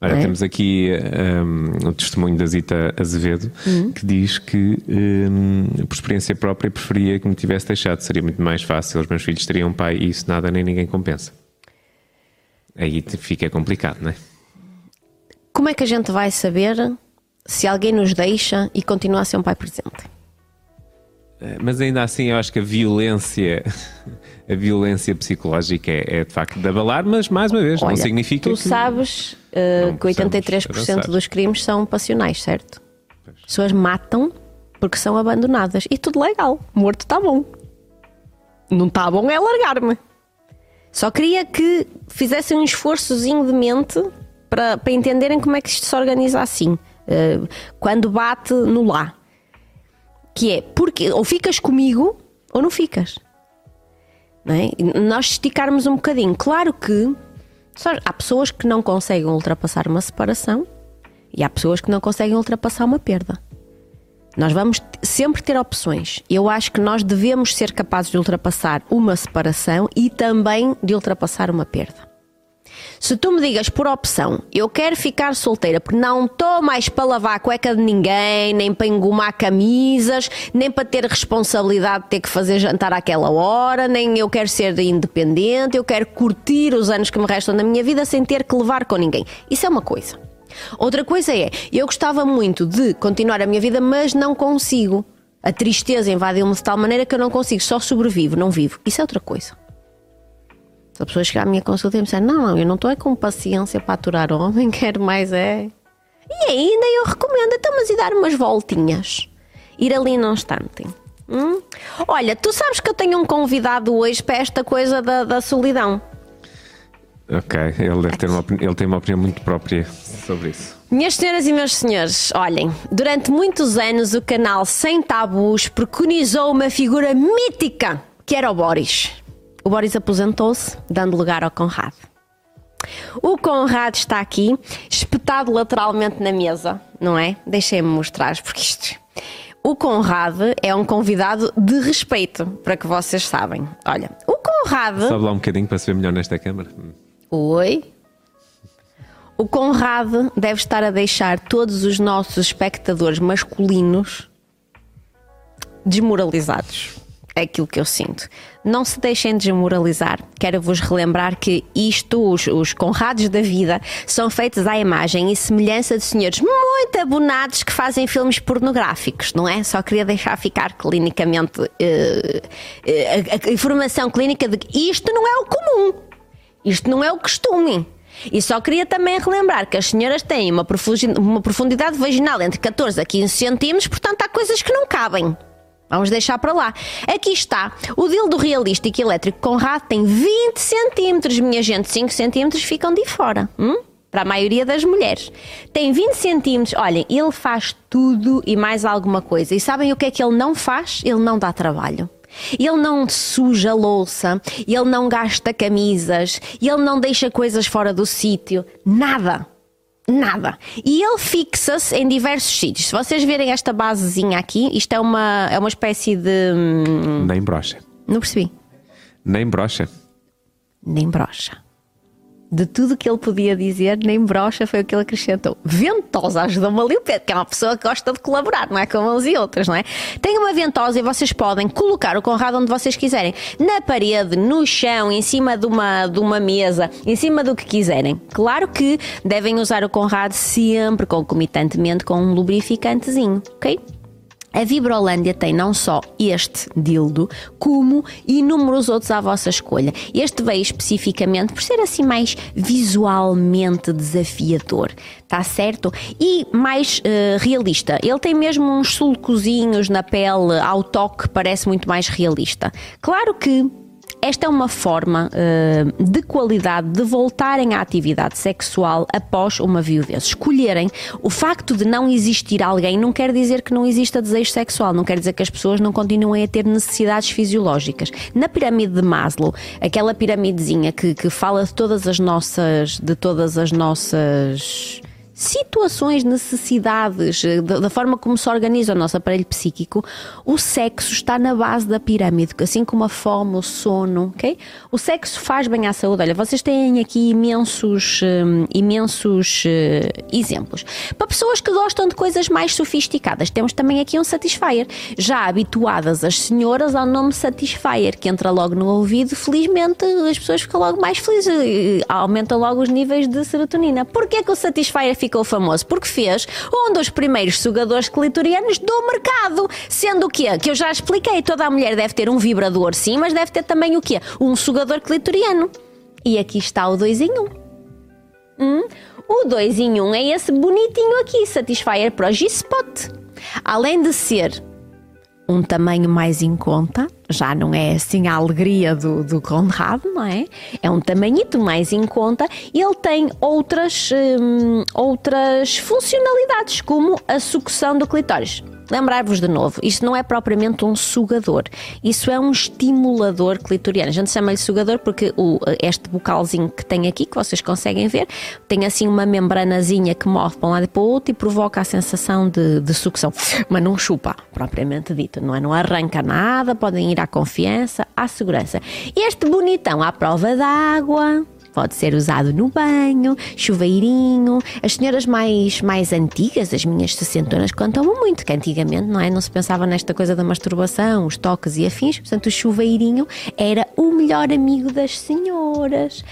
[0.01, 0.21] Olha, é?
[0.21, 0.91] temos aqui
[1.45, 3.91] um, o testemunho da Zita Azevedo uhum.
[3.91, 7.99] que diz que, um, por experiência própria, preferia que me tivesse deixado.
[7.99, 10.87] Seria muito mais fácil, os meus filhos teriam um pai e isso nada nem ninguém
[10.87, 11.33] compensa.
[12.77, 14.15] Aí fica complicado, não é?
[15.51, 16.77] Como é que a gente vai saber
[17.45, 20.09] se alguém nos deixa e continua a ser um pai presente?
[21.41, 23.65] Eh, mas ainda assim, eu acho que a violência,
[24.49, 27.97] a violência psicológica é, é de facto de abalar, mas mais uma vez, Olha, não
[27.97, 28.63] significa tu que.
[28.63, 31.11] Tu sabes uh, que 83% avançar.
[31.11, 32.81] dos crimes são passionais, certo?
[33.23, 33.37] Pois.
[33.37, 34.31] As pessoas matam
[34.79, 35.85] porque são abandonadas.
[35.89, 36.59] E tudo legal.
[36.73, 37.43] Morto está bom.
[38.69, 39.97] Não está bom é largar-me.
[40.91, 44.01] Só queria que fizessem um esforçozinho de mente
[44.49, 46.73] para, para entenderem como é que isto se organiza assim.
[46.73, 47.47] Uh,
[47.79, 49.15] quando bate no lá
[50.39, 52.17] que é porque ou ficas comigo
[52.53, 53.19] ou não ficas.
[54.45, 54.69] Não é?
[54.99, 56.33] Nós esticarmos um bocadinho.
[56.33, 57.13] Claro que
[57.85, 60.65] há pessoas que não conseguem ultrapassar uma separação
[61.35, 63.39] e há pessoas que não conseguem ultrapassar uma perda.
[64.37, 66.21] Nós vamos sempre ter opções.
[66.29, 71.51] Eu acho que nós devemos ser capazes de ultrapassar uma separação e também de ultrapassar
[71.51, 72.08] uma perda.
[72.99, 77.05] Se tu me digas por opção, eu quero ficar solteira porque não estou mais para
[77.05, 82.19] lavar a cueca de ninguém, nem para engomar camisas, nem para ter responsabilidade de ter
[82.19, 87.09] que fazer jantar àquela hora, nem eu quero ser independente, eu quero curtir os anos
[87.09, 89.25] que me restam da minha vida sem ter que levar com ninguém.
[89.49, 90.19] Isso é uma coisa.
[90.77, 95.05] Outra coisa é, eu gostava muito de continuar a minha vida, mas não consigo.
[95.41, 98.79] A tristeza invadiu-me de tal maneira que eu não consigo, só sobrevivo, não vivo.
[98.85, 99.57] Isso é outra coisa.
[100.99, 102.91] Se a pessoa chegar à minha consulta e me disser, não, não, eu não estou
[102.91, 105.69] é com paciência para aturar homem, quero mais é.
[106.29, 109.29] E ainda eu recomendo, então, mas e dar umas voltinhas?
[109.77, 110.85] Ir ali num instante.
[111.29, 111.61] Hum?
[112.05, 116.01] Olha, tu sabes que eu tenho um convidado hoje para esta coisa da, da solidão.
[117.31, 120.75] Ok, ele deve ter uma, ele tem uma opinião muito própria sobre isso.
[120.91, 126.69] Minhas senhoras e meus senhores, olhem, durante muitos anos o canal Sem Tabus preconizou uma
[126.69, 129.11] figura mítica que era o Boris.
[129.63, 131.95] O Boris aposentou-se, dando lugar ao Conrado.
[133.21, 134.57] O Conrado está aqui,
[134.89, 137.35] espetado lateralmente na mesa, não é?
[137.45, 138.95] Deixem-me mostrar, porque isto.
[139.61, 143.67] O Conrado é um convidado de respeito, para que vocês sabem.
[143.85, 145.07] Olha, o Conrado.
[145.07, 146.69] Sabe lá um bocadinho para se ver melhor nesta câmara?
[147.29, 147.93] Oi?
[149.37, 154.29] O Conrado deve estar a deixar todos os nossos espectadores masculinos
[155.85, 156.99] desmoralizados
[157.41, 158.27] aquilo que eu sinto.
[158.63, 160.19] Não se deixem desmoralizar.
[160.39, 165.35] Quero vos relembrar que isto, os, os conrados da vida, são feitos à imagem e
[165.35, 169.63] semelhança de senhores muito abonados que fazem filmes pornográficos, não é?
[169.63, 171.67] Só queria deixar ficar clinicamente uh, uh,
[173.45, 175.93] a, a informação clínica de que isto não é o comum,
[176.65, 177.85] isto não é o costume.
[178.31, 180.65] E só queria também relembrar que as senhoras têm uma
[181.41, 185.37] profundidade vaginal entre 14 a 15 centímetros, portanto há coisas que não cabem.
[185.89, 186.73] Vamos deixar para lá.
[187.07, 187.71] Aqui está.
[187.97, 191.89] O dildo realístico elétrico Conrad tem 20 centímetros, minha gente.
[191.89, 193.49] 5 centímetros ficam de fora.
[193.57, 193.81] Hum?
[194.11, 195.31] Para a maioria das mulheres.
[195.73, 196.79] Tem 20 centímetros.
[196.79, 199.55] Olhem, ele faz tudo e mais alguma coisa.
[199.55, 201.01] E sabem o que é que ele não faz?
[201.03, 202.09] Ele não dá trabalho.
[202.59, 208.63] Ele não suja louça, ele não gasta camisas, ele não deixa coisas fora do sítio.
[208.85, 209.47] Nada.
[210.09, 210.57] Nada.
[210.83, 212.87] E ele fixa-se em diversos sítios.
[212.87, 216.51] Se vocês verem esta basezinha aqui, isto é uma, é uma espécie de.
[216.53, 217.77] Hum, Nem brocha.
[218.07, 218.51] Não percebi.
[219.23, 219.87] Nem brocha.
[220.85, 221.68] Nem brocha
[222.51, 225.57] de tudo que ele podia dizer, nem brocha foi o que ele acrescentou.
[225.63, 228.85] Ventosa ajudou-me ali o Pedro, que é uma pessoa que gosta de colaborar, não é?
[228.85, 229.83] Com uns e outras, não é?
[230.21, 233.33] Tem uma ventosa e vocês podem colocar o Conrado onde vocês quiserem.
[233.59, 237.65] Na parede, no chão, em cima de uma, de uma mesa, em cima do que
[237.65, 238.19] quiserem.
[238.33, 243.79] Claro que devem usar o Conrado sempre concomitantemente com um lubrificantezinho, ok?
[244.51, 247.29] A Vibrolândia tem não só este dildo,
[247.59, 249.93] como inúmeros outros à vossa escolha.
[250.13, 254.91] Este veio especificamente por ser assim mais visualmente desafiador,
[255.27, 255.93] tá certo?
[256.19, 257.99] E mais uh, realista.
[258.01, 262.71] Ele tem mesmo uns sulcozinhos na pele, ao toque, parece muito mais realista.
[263.01, 263.69] Claro que
[264.21, 270.25] esta é uma forma uh, de qualidade de voltarem à atividade sexual após uma viuvez.
[270.25, 270.89] Escolherem
[271.21, 275.03] o facto de não existir alguém não quer dizer que não exista desejo sexual, não
[275.03, 278.11] quer dizer que as pessoas não continuem a ter necessidades fisiológicas.
[278.35, 283.57] Na pirâmide de Maslow, aquela piramidezinha que, que fala de todas as nossas, de todas
[283.57, 285.01] as nossas
[285.39, 290.03] situações, necessidades, eh, da, forma como se organiza o nosso aparelho psíquico,
[290.45, 294.57] o sexo está na base da pirâmide, assim como a fome, o sono, ok?
[294.91, 296.23] O sexo faz bem à saúde.
[296.23, 300.83] Olha, vocês têm aqui imensos, um, imensos uh, exemplos.
[301.17, 304.87] Para pessoas que gostam de coisas mais sofisticadas, temos também aqui um Satisfyer.
[305.17, 310.63] Já habituadas as senhoras ao nome Satisfyer, que entra logo no ouvido, felizmente as pessoas
[310.63, 314.03] ficam logo mais felizes, aumenta logo os níveis de serotonina.
[314.03, 315.85] Porquê que o Satisfyer fica ficou famoso?
[315.85, 319.69] Porque fez um dos primeiros sugadores clitorianos do mercado.
[319.87, 320.57] Sendo o quê?
[320.57, 323.63] Que eu já expliquei, toda a mulher deve ter um vibrador sim, mas deve ter
[323.63, 324.19] também o quê?
[324.41, 325.69] Um sugador clitoriano.
[326.25, 327.41] E aqui está o 2 em 1.
[327.41, 327.47] Um.
[328.59, 328.87] Hum?
[329.27, 333.11] O 2 em 1 um é esse bonitinho aqui, Satisfyer Pro G-Spot.
[333.63, 334.63] Além de ser
[335.49, 340.23] um tamanho mais em conta, já não é assim a alegria do, do Conrad, não
[340.23, 340.45] é?
[340.83, 347.39] É um tamanhito mais em conta e ele tem outras, hum, outras funcionalidades, como a
[347.39, 348.63] sucção do clitóris.
[348.89, 351.63] Lembrar-vos de novo, isto não é propriamente um sugador,
[352.03, 354.09] isso é um estimulador clitoriano.
[354.09, 358.27] A gente chama-lhe sugador porque o, este bocalzinho que tem aqui, que vocês conseguem ver,
[358.67, 361.81] tem assim uma membranazinha que move para um lado e para o outro e provoca
[361.81, 363.31] a sensação de, de sucção.
[363.69, 365.59] Mas não chupa, propriamente dito, não é?
[365.59, 368.81] Não arranca nada, podem ir à confiança, à segurança.
[369.15, 374.59] Este bonitão à prova d'água Pode ser usado no banho, chuveirinho.
[374.81, 379.29] As senhoras mais, mais antigas, as minhas sessentonas, contam-me muito que antigamente não, é?
[379.29, 382.19] não se pensava nesta coisa da masturbação, os toques e afins.
[382.19, 386.23] Portanto, o chuveirinho era o melhor amigo das senhoras.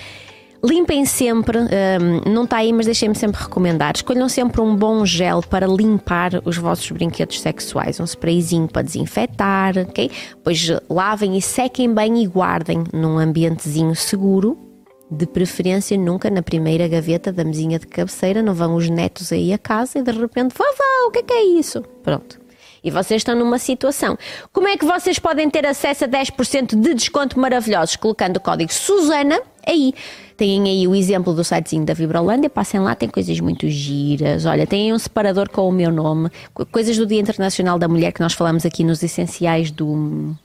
[0.63, 3.93] Limpem sempre, um, não está aí, mas deixem-me sempre recomendar.
[3.95, 9.77] Escolham sempre um bom gel para limpar os vossos brinquedos sexuais, um sprayzinho para desinfetar,
[9.77, 10.09] ok?
[10.43, 14.66] Pois lavem e sequem bem e guardem num ambientezinho seguro.
[15.09, 18.41] De preferência, nunca na primeira gaveta da mesinha de cabeceira.
[18.41, 21.33] Não vão os netos aí a casa e de repente, vovó, o que é, que
[21.33, 21.81] é isso?
[22.03, 22.47] Pronto.
[22.83, 24.17] E vocês estão numa situação.
[24.53, 27.95] Como é que vocês podem ter acesso a 10% de desconto maravilhosos?
[27.95, 29.93] Colocando o código Susana aí.
[30.37, 34.45] Têm aí o exemplo do sitezinho da Vibrolândia, passem lá, tem coisas muito giras.
[34.45, 36.29] Olha, tem um separador com o meu nome,
[36.71, 40.35] coisas do Dia Internacional da Mulher que nós falamos aqui nos essenciais do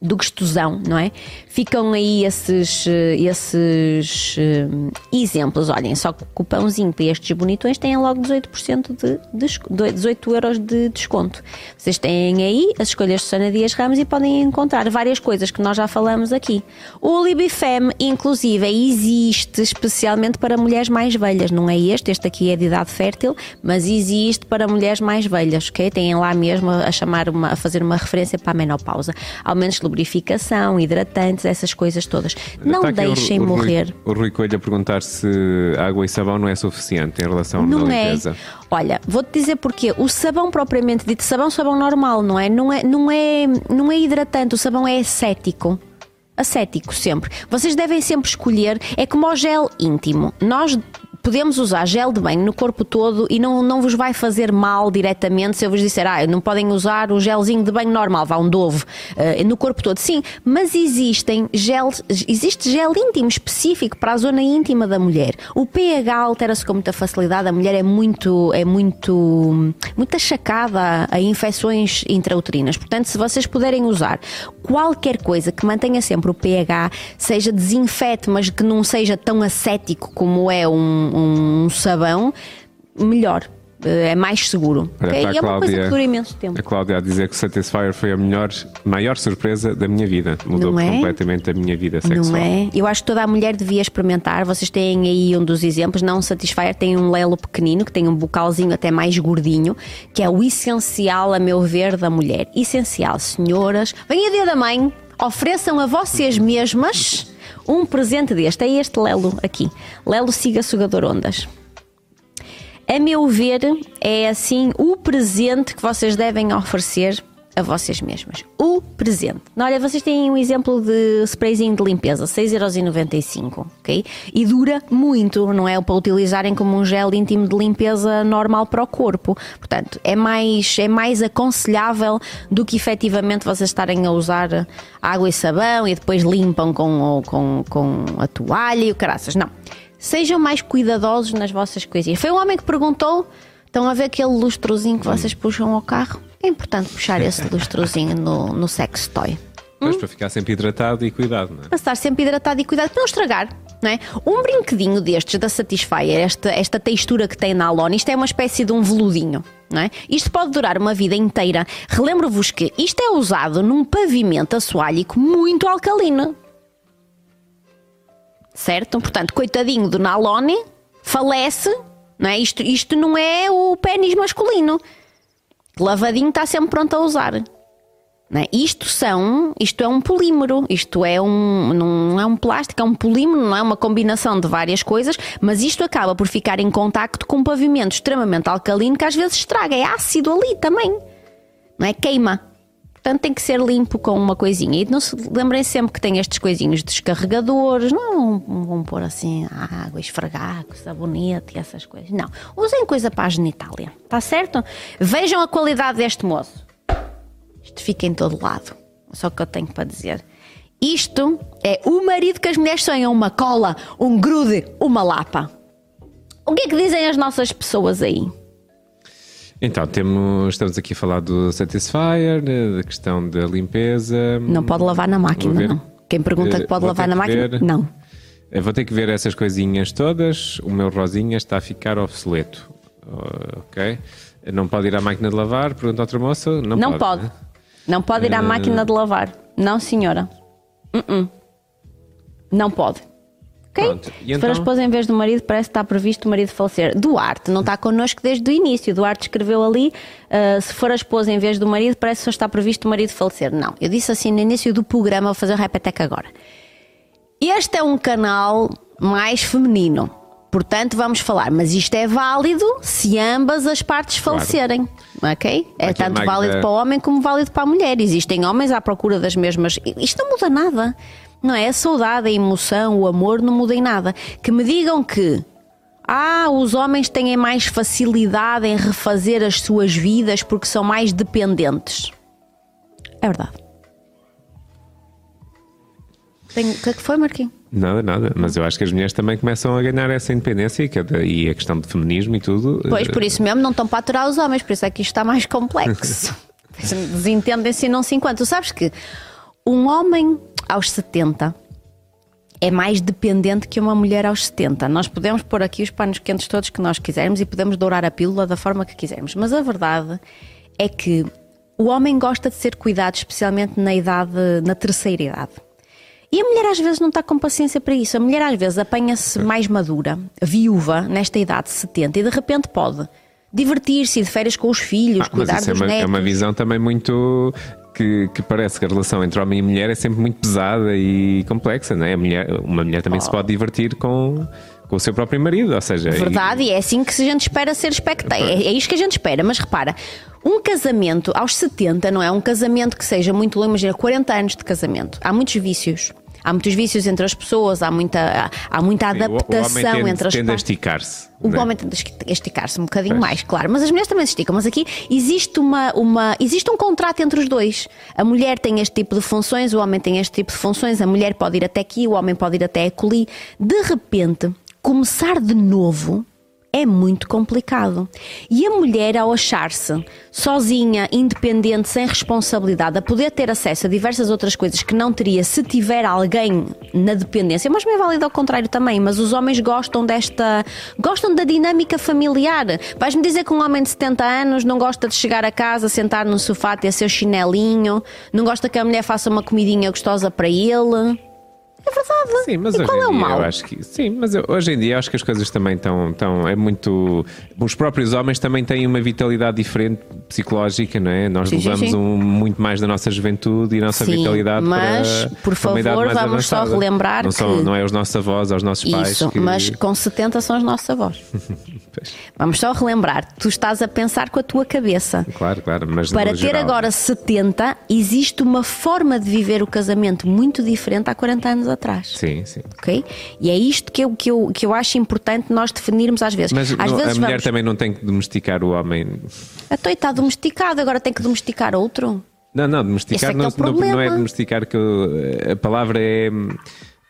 [0.00, 1.10] do gostosão, não é?
[1.48, 5.70] Ficam aí esses, eh, esses uh, exemplos.
[5.70, 10.58] Olhem, só que o cupãozinho para estes bonitões têm logo 18% de, de 18 euros
[10.58, 11.42] de desconto.
[11.78, 15.62] Vocês têm aí as escolhas de Susana Dias Ramos e podem encontrar várias coisas que
[15.62, 16.62] nós já falamos aqui.
[17.00, 21.50] O Libifem, inclusive, existe especialmente para mulheres mais velhas.
[21.50, 25.70] Não é este, este aqui é de idade fértil, mas existe para mulheres mais velhas,
[25.70, 25.90] ok?
[25.90, 29.14] Têm lá mesmo a chamar uma, a fazer uma referência para a menopausa.
[29.42, 32.34] Ao menos lubrificação, hidratantes, essas coisas todas.
[32.64, 33.94] Não deixem o, o morrer.
[34.04, 35.28] Rui, o Rui Coelho a perguntar se
[35.78, 38.04] água e sabão não é suficiente em relação não à é.
[38.04, 38.30] limpeza.
[38.30, 38.66] É.
[38.70, 42.48] Olha, vou-te dizer porque o sabão propriamente dito, sabão, sabão normal, não é?
[42.48, 45.78] Não é, não é, não é hidratante, o sabão é acético
[46.36, 47.30] acético sempre.
[47.48, 50.34] Vocês devem sempre escolher, é como o gel íntimo.
[50.38, 50.78] Nós
[51.26, 54.92] podemos usar gel de banho no corpo todo e não, não vos vai fazer mal
[54.92, 58.38] diretamente se eu vos disser, ah, não podem usar o gelzinho de banho normal, vá
[58.38, 58.84] um Dove
[59.16, 59.98] uh, no corpo todo.
[59.98, 61.90] Sim, mas existem gel,
[62.28, 65.34] existe gel íntimo específico para a zona íntima da mulher.
[65.52, 71.20] O pH altera-se com muita facilidade, a mulher é muito, é muito, muito achacada a
[71.20, 72.76] infecções intrauterinas.
[72.76, 74.20] Portanto, se vocês puderem usar
[74.62, 80.12] qualquer coisa que mantenha sempre o pH, seja desinfete, mas que não seja tão acético
[80.14, 82.32] como é um, um sabão,
[82.98, 83.48] melhor
[83.84, 84.90] é mais seguro.
[85.00, 85.22] Olha, okay?
[85.32, 86.58] E é uma coisa que dura imenso tempo.
[86.58, 88.50] A Cláudia a dizer que o Satisfyer foi a melhor,
[88.84, 90.38] maior surpresa da minha vida.
[90.46, 90.90] Mudou é?
[90.90, 92.32] completamente a minha vida sexual.
[92.32, 92.70] Não é?
[92.74, 94.44] Eu acho que toda a mulher devia experimentar.
[94.44, 96.02] Vocês têm aí um dos exemplos.
[96.02, 99.76] Não Satisfyer, tem um lelo pequenino, que tem um bocalzinho até mais gordinho,
[100.12, 102.48] que é o essencial, a meu ver, da mulher.
[102.54, 103.94] Essencial, senhoras.
[104.08, 107.35] Venha dia da mãe, ofereçam a vocês mesmas
[107.68, 108.64] um presente deste.
[108.64, 109.70] É este Lelo aqui.
[110.06, 111.48] Lelo Siga Sugador Ondas.
[112.88, 113.60] A meu ver,
[114.00, 117.22] é assim o presente que vocês devem oferecer
[117.56, 118.44] a vocês mesmas.
[118.58, 119.40] O presente.
[119.58, 124.04] Olha, vocês têm um exemplo de sprayzinho de limpeza, 6,95€, ok?
[124.34, 125.80] E dura muito, não é?
[125.80, 129.34] Para utilizarem como um gel íntimo de limpeza normal para o corpo.
[129.58, 134.68] Portanto, é mais, é mais aconselhável do que efetivamente vocês estarem a usar
[135.00, 139.34] água e sabão e depois limpam com, com, com a toalha e o caraças.
[139.34, 139.48] Não.
[139.98, 142.20] Sejam mais cuidadosos nas vossas coisinhas.
[142.20, 143.26] Foi um homem que perguntou:
[143.64, 146.20] estão a ver aquele lustrozinho que vocês puxam ao carro?
[146.46, 149.36] É importante puxar esse lustrozinho no, no sex toy.
[149.80, 149.98] Mas hum?
[149.98, 151.68] para ficar sempre hidratado e cuidado, não é?
[151.68, 153.48] Para estar sempre hidratado e cuidado, para não estragar.
[153.82, 153.98] Não é?
[154.24, 158.24] Um brinquedinho destes da Satisfyer, esta, esta textura que tem na Alon, isto é uma
[158.24, 159.44] espécie de um veludinho.
[159.68, 159.90] Não é?
[160.08, 161.66] Isto pode durar uma vida inteira.
[161.88, 166.36] Relembro-vos que isto é usado num pavimento assoalhico muito alcalino
[168.54, 168.98] certo?
[168.98, 170.56] Portanto, coitadinho do Nalone,
[171.02, 171.68] falece,
[172.18, 172.38] não é?
[172.38, 174.80] Isto, isto não é o pênis masculino.
[175.78, 177.34] Lavadinho está sempre pronto a usar.
[177.34, 178.48] É?
[178.52, 182.94] Isto são, isto é um polímero, isto é um, não é um plástico, é um
[182.94, 187.24] polímero, não é uma combinação de várias coisas, mas isto acaba por ficar em contacto
[187.24, 190.98] com um pavimento extremamente alcalino que às vezes estraga, é ácido ali também,
[191.78, 191.92] não é?
[191.92, 192.55] Queima.
[193.06, 194.82] Portanto, tem que ser limpo com uma coisinha.
[194.82, 197.92] E não se lembrem sempre que tem estes coisinhos descarregadores.
[197.92, 202.10] Não vão pôr assim água, esfregar, sabonete e essas coisas.
[202.10, 202.28] Não.
[202.56, 203.92] Usem coisa para a genitália.
[204.02, 204.60] Está certo?
[204.98, 206.66] Vejam a qualidade deste moço.
[207.62, 208.74] Isto fica em todo lado.
[209.12, 210.24] Só que eu tenho para dizer.
[210.82, 215.48] Isto é o marido que as mulheres sonham: uma cola, um grude, uma lapa.
[216.44, 218.28] O que é que dizem as nossas pessoas aí?
[219.60, 222.42] Então, temos, estamos aqui a falar do Satisfyer,
[222.76, 224.38] da questão da limpeza.
[224.40, 225.80] Não pode lavar na máquina, não.
[226.08, 227.62] Quem pergunta que pode Vou lavar na máquina, ver.
[227.62, 227.88] não.
[228.50, 230.58] Eu vou ter que ver essas coisinhas todas.
[230.60, 232.70] O meu rosinha está a ficar obsoleto.
[233.56, 233.98] Ok?
[234.52, 235.74] Não pode ir à máquina de lavar?
[235.74, 236.50] Pergunta outra moça.
[236.62, 237.22] Não, não pode.
[237.22, 237.32] pode.
[237.88, 238.44] Não pode ir à uh...
[238.44, 239.32] máquina de lavar.
[239.56, 240.28] Não, senhora.
[240.94, 241.28] Uh -uh.
[242.52, 243.00] Não pode.
[243.76, 244.00] Ok?
[244.02, 244.40] Se então...
[244.40, 246.98] for a esposa em vez do marido, parece que está previsto o marido falecer.
[246.98, 248.94] Duarte não está connosco desde o início.
[248.94, 252.30] Duarte escreveu ali: uh, se for a esposa em vez do marido, parece que só
[252.30, 253.52] está previsto o marido falecer.
[253.52, 256.28] Não, eu disse assim no início do programa, vou fazer o repetec agora.
[257.40, 260.10] Este é um canal mais feminino.
[260.50, 264.88] Portanto, vamos falar, mas isto é válido se ambas as partes falecerem,
[265.20, 265.34] claro.
[265.34, 265.74] ok?
[265.78, 268.00] É Aqui tanto válido para o homem como válido para a mulher.
[268.00, 269.78] Existem homens à procura das mesmas.
[269.98, 270.96] Isto não muda nada,
[271.46, 271.68] não é?
[271.68, 274.12] A saudade, a emoção, o amor não muda em nada.
[274.42, 275.42] Que me digam que
[276.06, 282.12] ah, os homens têm mais facilidade em refazer as suas vidas porque são mais dependentes.
[283.20, 283.52] É verdade.
[286.54, 286.70] Tem...
[286.70, 287.52] O que é que foi, Marquinhos?
[287.72, 288.32] Nada, nada.
[288.36, 291.54] Mas eu acho que as mulheres também começam a ganhar essa independência e, e a
[291.54, 292.80] questão de feminismo e tudo.
[292.88, 295.10] Pois, por isso mesmo não estão para aturar os homens, por isso é que isto
[295.10, 296.34] está mais complexo.
[296.78, 298.38] Desentendem-se e não se enquanto.
[298.38, 298.92] Tu sabes que
[299.66, 300.38] um homem
[300.68, 301.54] aos 70
[302.60, 304.88] é mais dependente que uma mulher aos 70.
[304.88, 308.10] Nós podemos pôr aqui os panos quentes todos que nós quisermos e podemos dourar a
[308.10, 310.18] pílula da forma que quisermos, mas a verdade
[310.78, 311.24] é que
[311.78, 314.32] o homem gosta de ser cuidado, especialmente na idade,
[314.64, 315.52] na terceira idade.
[316.32, 318.16] E a mulher às vezes não está com paciência para isso.
[318.16, 322.68] A mulher às vezes apanha-se mais madura, viúva, nesta idade de 70, e de repente
[322.68, 323.08] pode
[323.52, 326.02] divertir-se, ir de férias com os filhos, ah, cuidar dos é uma, netos.
[326.02, 327.54] É uma visão também muito
[327.96, 331.44] que, que, parece que a relação entre homem e mulher é sempre muito pesada e
[331.48, 332.14] complexa, não é?
[332.14, 333.22] Mulher, uma mulher também oh.
[333.22, 334.46] se pode divertir com,
[334.86, 336.10] com o seu próprio marido, ou seja...
[336.10, 338.42] Verdade, e é assim que a gente espera ser expectante.
[338.42, 339.96] É, é isto que a gente espera, mas repara,
[340.44, 344.56] um casamento aos 70 não é um casamento que seja muito longo, imagina 40 anos
[344.56, 345.18] de casamento.
[345.22, 346.12] Há muitos vícios.
[346.46, 350.32] Há muitos vícios entre as pessoas, há muita, há muita adaptação o, o entre as
[350.32, 351.28] tende a esticar-se.
[351.40, 351.58] O é?
[351.58, 353.68] homem tende a esticar-se um bocadinho mais, claro.
[353.68, 354.54] Mas as mulheres também se esticam.
[354.54, 357.88] Mas aqui existe, uma, uma, existe um contrato entre os dois.
[358.14, 361.00] A mulher tem este tipo de funções, o homem tem este tipo de funções.
[361.00, 363.26] A mulher pode ir até aqui, o homem pode ir até acolhi.
[363.58, 366.24] De repente, começar de novo
[366.76, 368.06] é muito complicado.
[368.50, 374.28] E a mulher, ao achar-se sozinha, independente, sem responsabilidade, a poder ter acesso a diversas
[374.28, 378.68] outras coisas que não teria se tiver alguém na dependência, mas é válido ao contrário
[378.68, 380.64] também, mas os homens gostam desta.
[380.98, 382.66] gostam da dinâmica familiar.
[382.98, 386.26] Vais-me dizer que um homem de 70 anos não gosta de chegar a casa, sentar
[386.26, 388.02] no sofá, ter seu chinelinho,
[388.32, 391.25] não gosta que a mulher faça uma comidinha gostosa para ele?
[391.86, 392.44] É verdade.
[392.44, 393.38] Sim, mas e hoje qual é o mal?
[393.38, 396.10] Eu acho que, sim, mas eu, hoje em dia acho que as coisas também estão,
[396.10, 396.48] estão.
[396.48, 397.24] É muito.
[397.58, 401.28] Os próprios homens também têm uma vitalidade diferente psicológica, não é?
[401.28, 404.66] Nós sim, levamos sim, Um, muito mais da nossa juventude e a nossa sim, vitalidade
[404.66, 406.66] mas, para, por favor, vamos avançada.
[406.66, 407.36] só relembrar não que.
[407.36, 409.12] São, não é os nossos avós, é os nossos pais.
[409.12, 409.38] Isso, que...
[409.38, 411.22] mas com 70 são os nossos avós.
[412.36, 413.28] vamos só relembrar.
[413.38, 415.24] Tu estás a pensar com a tua cabeça.
[415.34, 415.86] Claro, claro.
[415.88, 416.62] Mas para ter geral...
[416.62, 421.75] agora 70, existe uma forma de viver o casamento muito diferente há 40 anos atrás.
[422.16, 422.60] Sim, sim.
[422.78, 423.04] Ok?
[423.40, 426.52] E é isto que eu, que eu, que eu acho importante nós definirmos às vezes.
[426.52, 427.44] Mas às não, vezes a mulher vamos...
[427.44, 429.20] também não tem que domesticar o homem.
[429.70, 432.24] Então está domesticado, agora tem que domesticar outro.
[432.54, 435.10] Não, não, domesticar é, não, é não, é domesticar, que eu,
[435.52, 436.30] a palavra é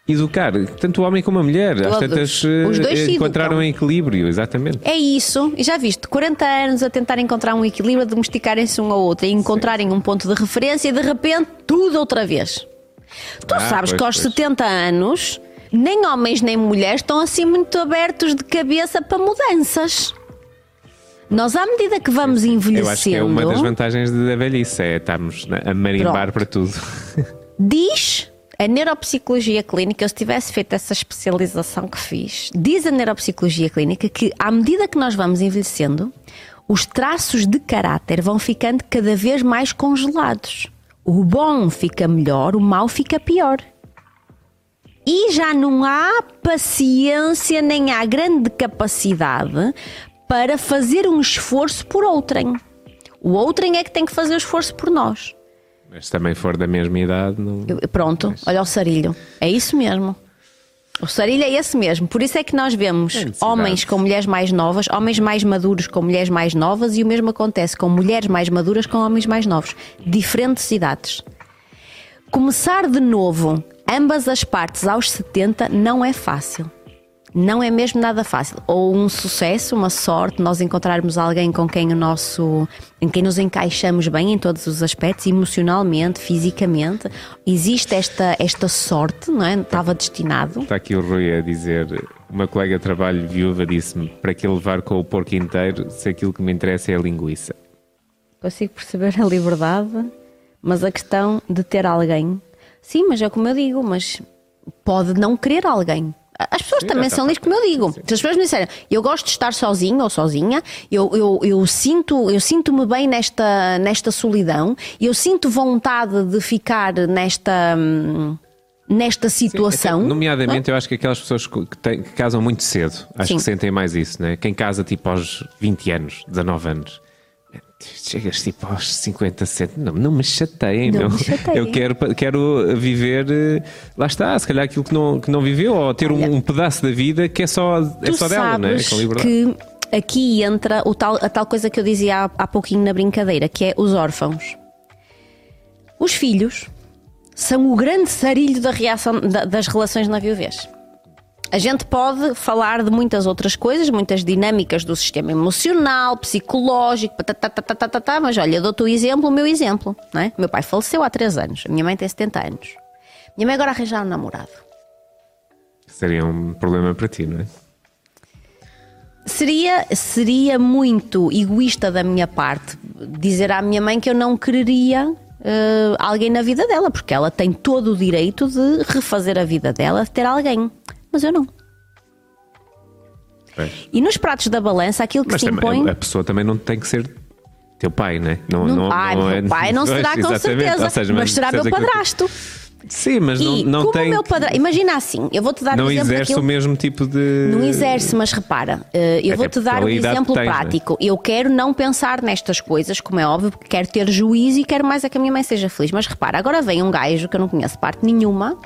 [0.08, 1.76] educar, tanto o homem como a mulher.
[1.76, 1.92] Todos.
[1.92, 4.78] Às tantas Os dois eh, encontraram um equilíbrio, exatamente.
[4.82, 8.92] É isso, e já viste, 40 anos a tentar encontrar um equilíbrio, a domesticarem-se um
[8.92, 9.94] ao outro, e encontrarem Sim.
[9.94, 12.66] um ponto de referência e de repente tudo outra vez.
[13.46, 14.34] Tu ah, sabes pois, que aos pois.
[14.34, 15.40] 70 anos,
[15.72, 20.14] nem homens nem mulheres estão assim muito abertos de cabeça para mudanças.
[21.28, 22.86] Nós, à medida que vamos envelhecendo.
[22.86, 26.32] Eu acho que é uma das vantagens da velhice, é estarmos a marimbar Pronto.
[26.32, 26.72] para tudo.
[27.58, 34.08] Diz a neuropsicologia clínica, se tivesse feito essa especialização que fiz, diz a neuropsicologia clínica
[34.08, 36.12] que à medida que nós vamos envelhecendo,
[36.68, 40.68] os traços de caráter vão ficando cada vez mais congelados.
[41.06, 43.58] O bom fica melhor, o mau fica pior.
[45.06, 49.72] E já não há paciência nem há grande capacidade
[50.28, 52.54] para fazer um esforço por outrem.
[53.20, 55.32] O outrem é que tem que fazer o esforço por nós.
[55.88, 57.40] Mas se também for da mesma idade.
[57.40, 57.64] Não...
[57.92, 58.42] Pronto, Mas...
[58.44, 59.14] olha o sarilho.
[59.40, 60.16] É isso mesmo.
[61.00, 62.08] O sarilho é esse mesmo.
[62.08, 65.86] Por isso é que nós vemos é homens com mulheres mais novas, homens mais maduros
[65.86, 69.46] com mulheres mais novas e o mesmo acontece com mulheres mais maduras com homens mais
[69.46, 69.76] novos.
[70.04, 71.22] Diferentes idades.
[72.30, 76.70] Começar de novo, ambas as partes aos 70, não é fácil
[77.36, 78.56] não é mesmo nada fácil.
[78.66, 82.66] Ou um sucesso, uma sorte, nós encontrarmos alguém com quem o nosso,
[82.98, 87.10] em quem nos encaixamos bem em todos os aspectos, emocionalmente, fisicamente.
[87.46, 89.54] Existe esta, esta sorte, não é?
[89.54, 90.60] Estava destinado.
[90.60, 94.80] Está aqui o Rui a dizer, uma colega de trabalho viúva disse-me para que levar
[94.80, 97.54] com o porco inteiro se aquilo que me interessa é a linguiça.
[98.40, 100.06] Consigo perceber a liberdade,
[100.62, 102.40] mas a questão de ter alguém.
[102.80, 104.22] Sim, mas é como eu digo, mas
[104.82, 107.92] pode não querer alguém As pessoas Sim, também são lixo, como eu digo.
[107.92, 111.66] Se as pessoas me disserem, eu gosto de estar sozinho ou sozinha, eu, eu, eu
[111.66, 117.76] sinto, eu sinto-me bem nesta, nesta solidão, eu sinto vontade de ficar nesta.
[118.88, 120.02] Nesta situação.
[120.02, 123.36] Sim, nomeadamente, eu acho que aquelas pessoas que, têm, que casam muito cedo, acho Sim.
[123.36, 124.36] que sentem mais isso, né?
[124.36, 127.00] Quem casa tipo aos 20 anos, 19 anos.
[127.78, 131.58] Chegas tipo aos 57, não, não me chateiem, não, Me chateiem.
[131.58, 133.62] Eu quero, quero viver, eh,
[133.98, 136.82] lá está, se calhar aquilo que não, que não viveu, ou ter um, um pedaço
[136.82, 138.82] da vida que é só, é só dela, não é?
[138.82, 139.28] Com liberdade.
[139.28, 139.56] Que
[139.96, 143.46] aqui entra o tal, a tal coisa que eu dizia há, há pouquinho na brincadeira,
[143.46, 144.56] que é os órfãos.
[145.98, 146.68] Os filhos
[147.34, 150.66] são o grande sarilho da reação, da, das relações na viuvez.
[151.50, 157.14] A gente pode falar de muitas outras coisas, muitas dinâmicas do sistema emocional, psicológico,
[158.20, 159.96] mas olha, dou-te o exemplo, o meu exemplo.
[160.12, 160.32] Não é?
[160.36, 162.74] Meu pai faleceu há 3 anos, a minha mãe tem 70 anos.
[163.36, 164.48] Minha mãe agora arranjar um namorado.
[165.86, 167.46] Seria um problema para ti, não é?
[169.24, 172.78] Seria, seria muito egoísta da minha parte
[173.18, 177.30] dizer à minha mãe que eu não quereria uh, alguém na vida dela, porque ela
[177.30, 180.70] tem todo o direito de refazer a vida dela, de ter alguém.
[181.16, 181.46] Mas eu não.
[183.56, 183.70] É.
[183.90, 185.88] E nos pratos da balança, aquilo que Mas se impõe.
[185.88, 187.10] A pessoa também não tem que ser
[187.78, 188.38] teu pai, né?
[188.52, 189.42] não, não, não, ah, não meu é...
[189.42, 192.28] pai não será com certeza, seja, mas, mas será meu padrasto.
[192.86, 194.10] Sim, mas não, não como tem.
[194.10, 196.08] Meu padrão, imagina assim, eu vou-te dar não um exemplo.
[196.08, 197.48] Não exerce o mesmo tipo de.
[197.50, 200.92] Não exerce, mas repara, eh, eu vou-te dar um exemplo tens, prático.
[200.92, 200.98] Né?
[201.08, 204.84] Eu quero não pensar nestas coisas, como é óbvio, porque quero ter juízo e quero
[204.84, 205.90] mais é que a minha mãe seja feliz.
[205.92, 208.56] Mas repara, agora vem um gajo que eu não conheço parte nenhuma,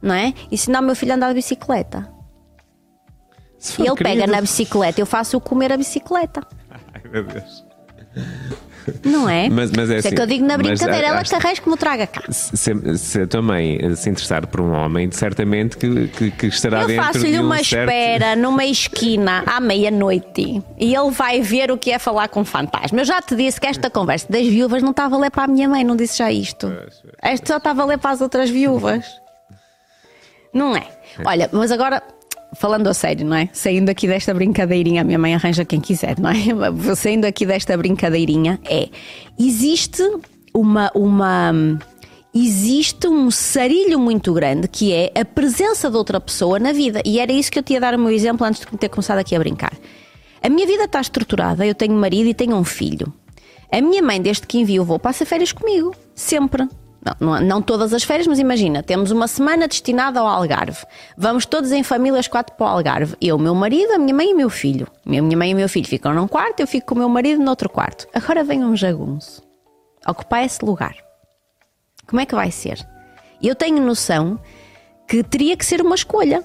[0.00, 0.34] não é?
[0.50, 2.08] Ensinar o meu filho a andar de bicicleta.
[3.78, 4.02] E ele querido.
[4.04, 6.46] pega na bicicleta, eu faço-o comer a bicicleta.
[6.94, 7.64] Ai meu Deus.
[9.04, 9.48] Não é?
[9.48, 11.76] Mas, mas é, assim, é que eu assim, digo na brincadeira, ela que arranja como
[11.76, 12.22] traga cá.
[12.30, 16.82] Se, se a tua mãe se interessar por um homem, certamente que, que, que estará
[16.82, 17.90] eu dentro de Eu faço-lhe um uma certo...
[17.90, 23.00] espera numa esquina à meia-noite e ele vai ver o que é falar com fantasma.
[23.00, 25.48] Eu já te disse que esta conversa das viúvas não estava a ler para a
[25.48, 26.72] minha mãe, não disse já isto.
[27.20, 29.04] Esta só estava a ler para as outras viúvas.
[30.58, 30.86] Não é?
[31.24, 32.02] Olha, mas agora
[32.56, 33.48] falando a sério, não é?
[33.52, 36.36] Saindo aqui desta brincadeirinha, a minha mãe arranja quem quiser, não é?
[36.96, 38.88] Saindo aqui desta brincadeirinha, é.
[39.38, 40.02] Existe
[40.52, 40.90] uma.
[40.94, 41.52] uma
[42.34, 47.00] existe um sarilho muito grande que é a presença de outra pessoa na vida.
[47.04, 49.18] E era isso que eu tinha a dar o meu exemplo antes de ter começado
[49.18, 49.72] aqui a brincar.
[50.42, 53.12] A minha vida está estruturada, eu tenho marido e tenho um filho.
[53.72, 56.68] A minha mãe, desde que enviou, vou passa férias comigo, sempre.
[57.20, 60.84] Não, não, todas as férias, mas imagina, temos uma semana destinada ao Algarve.
[61.16, 63.16] Vamos todos em famílias quatro para o Algarve.
[63.20, 64.86] Eu, meu marido, a minha mãe e o meu filho.
[65.04, 67.42] Minha mãe e o meu filho ficam num quarto, eu fico com o meu marido
[67.42, 68.06] no outro quarto.
[68.14, 69.42] Agora vem um jagunço
[70.06, 70.96] ocupar esse lugar.
[72.06, 72.78] Como é que vai ser?
[73.42, 74.40] Eu tenho noção
[75.06, 76.42] que teria que ser uma escolha.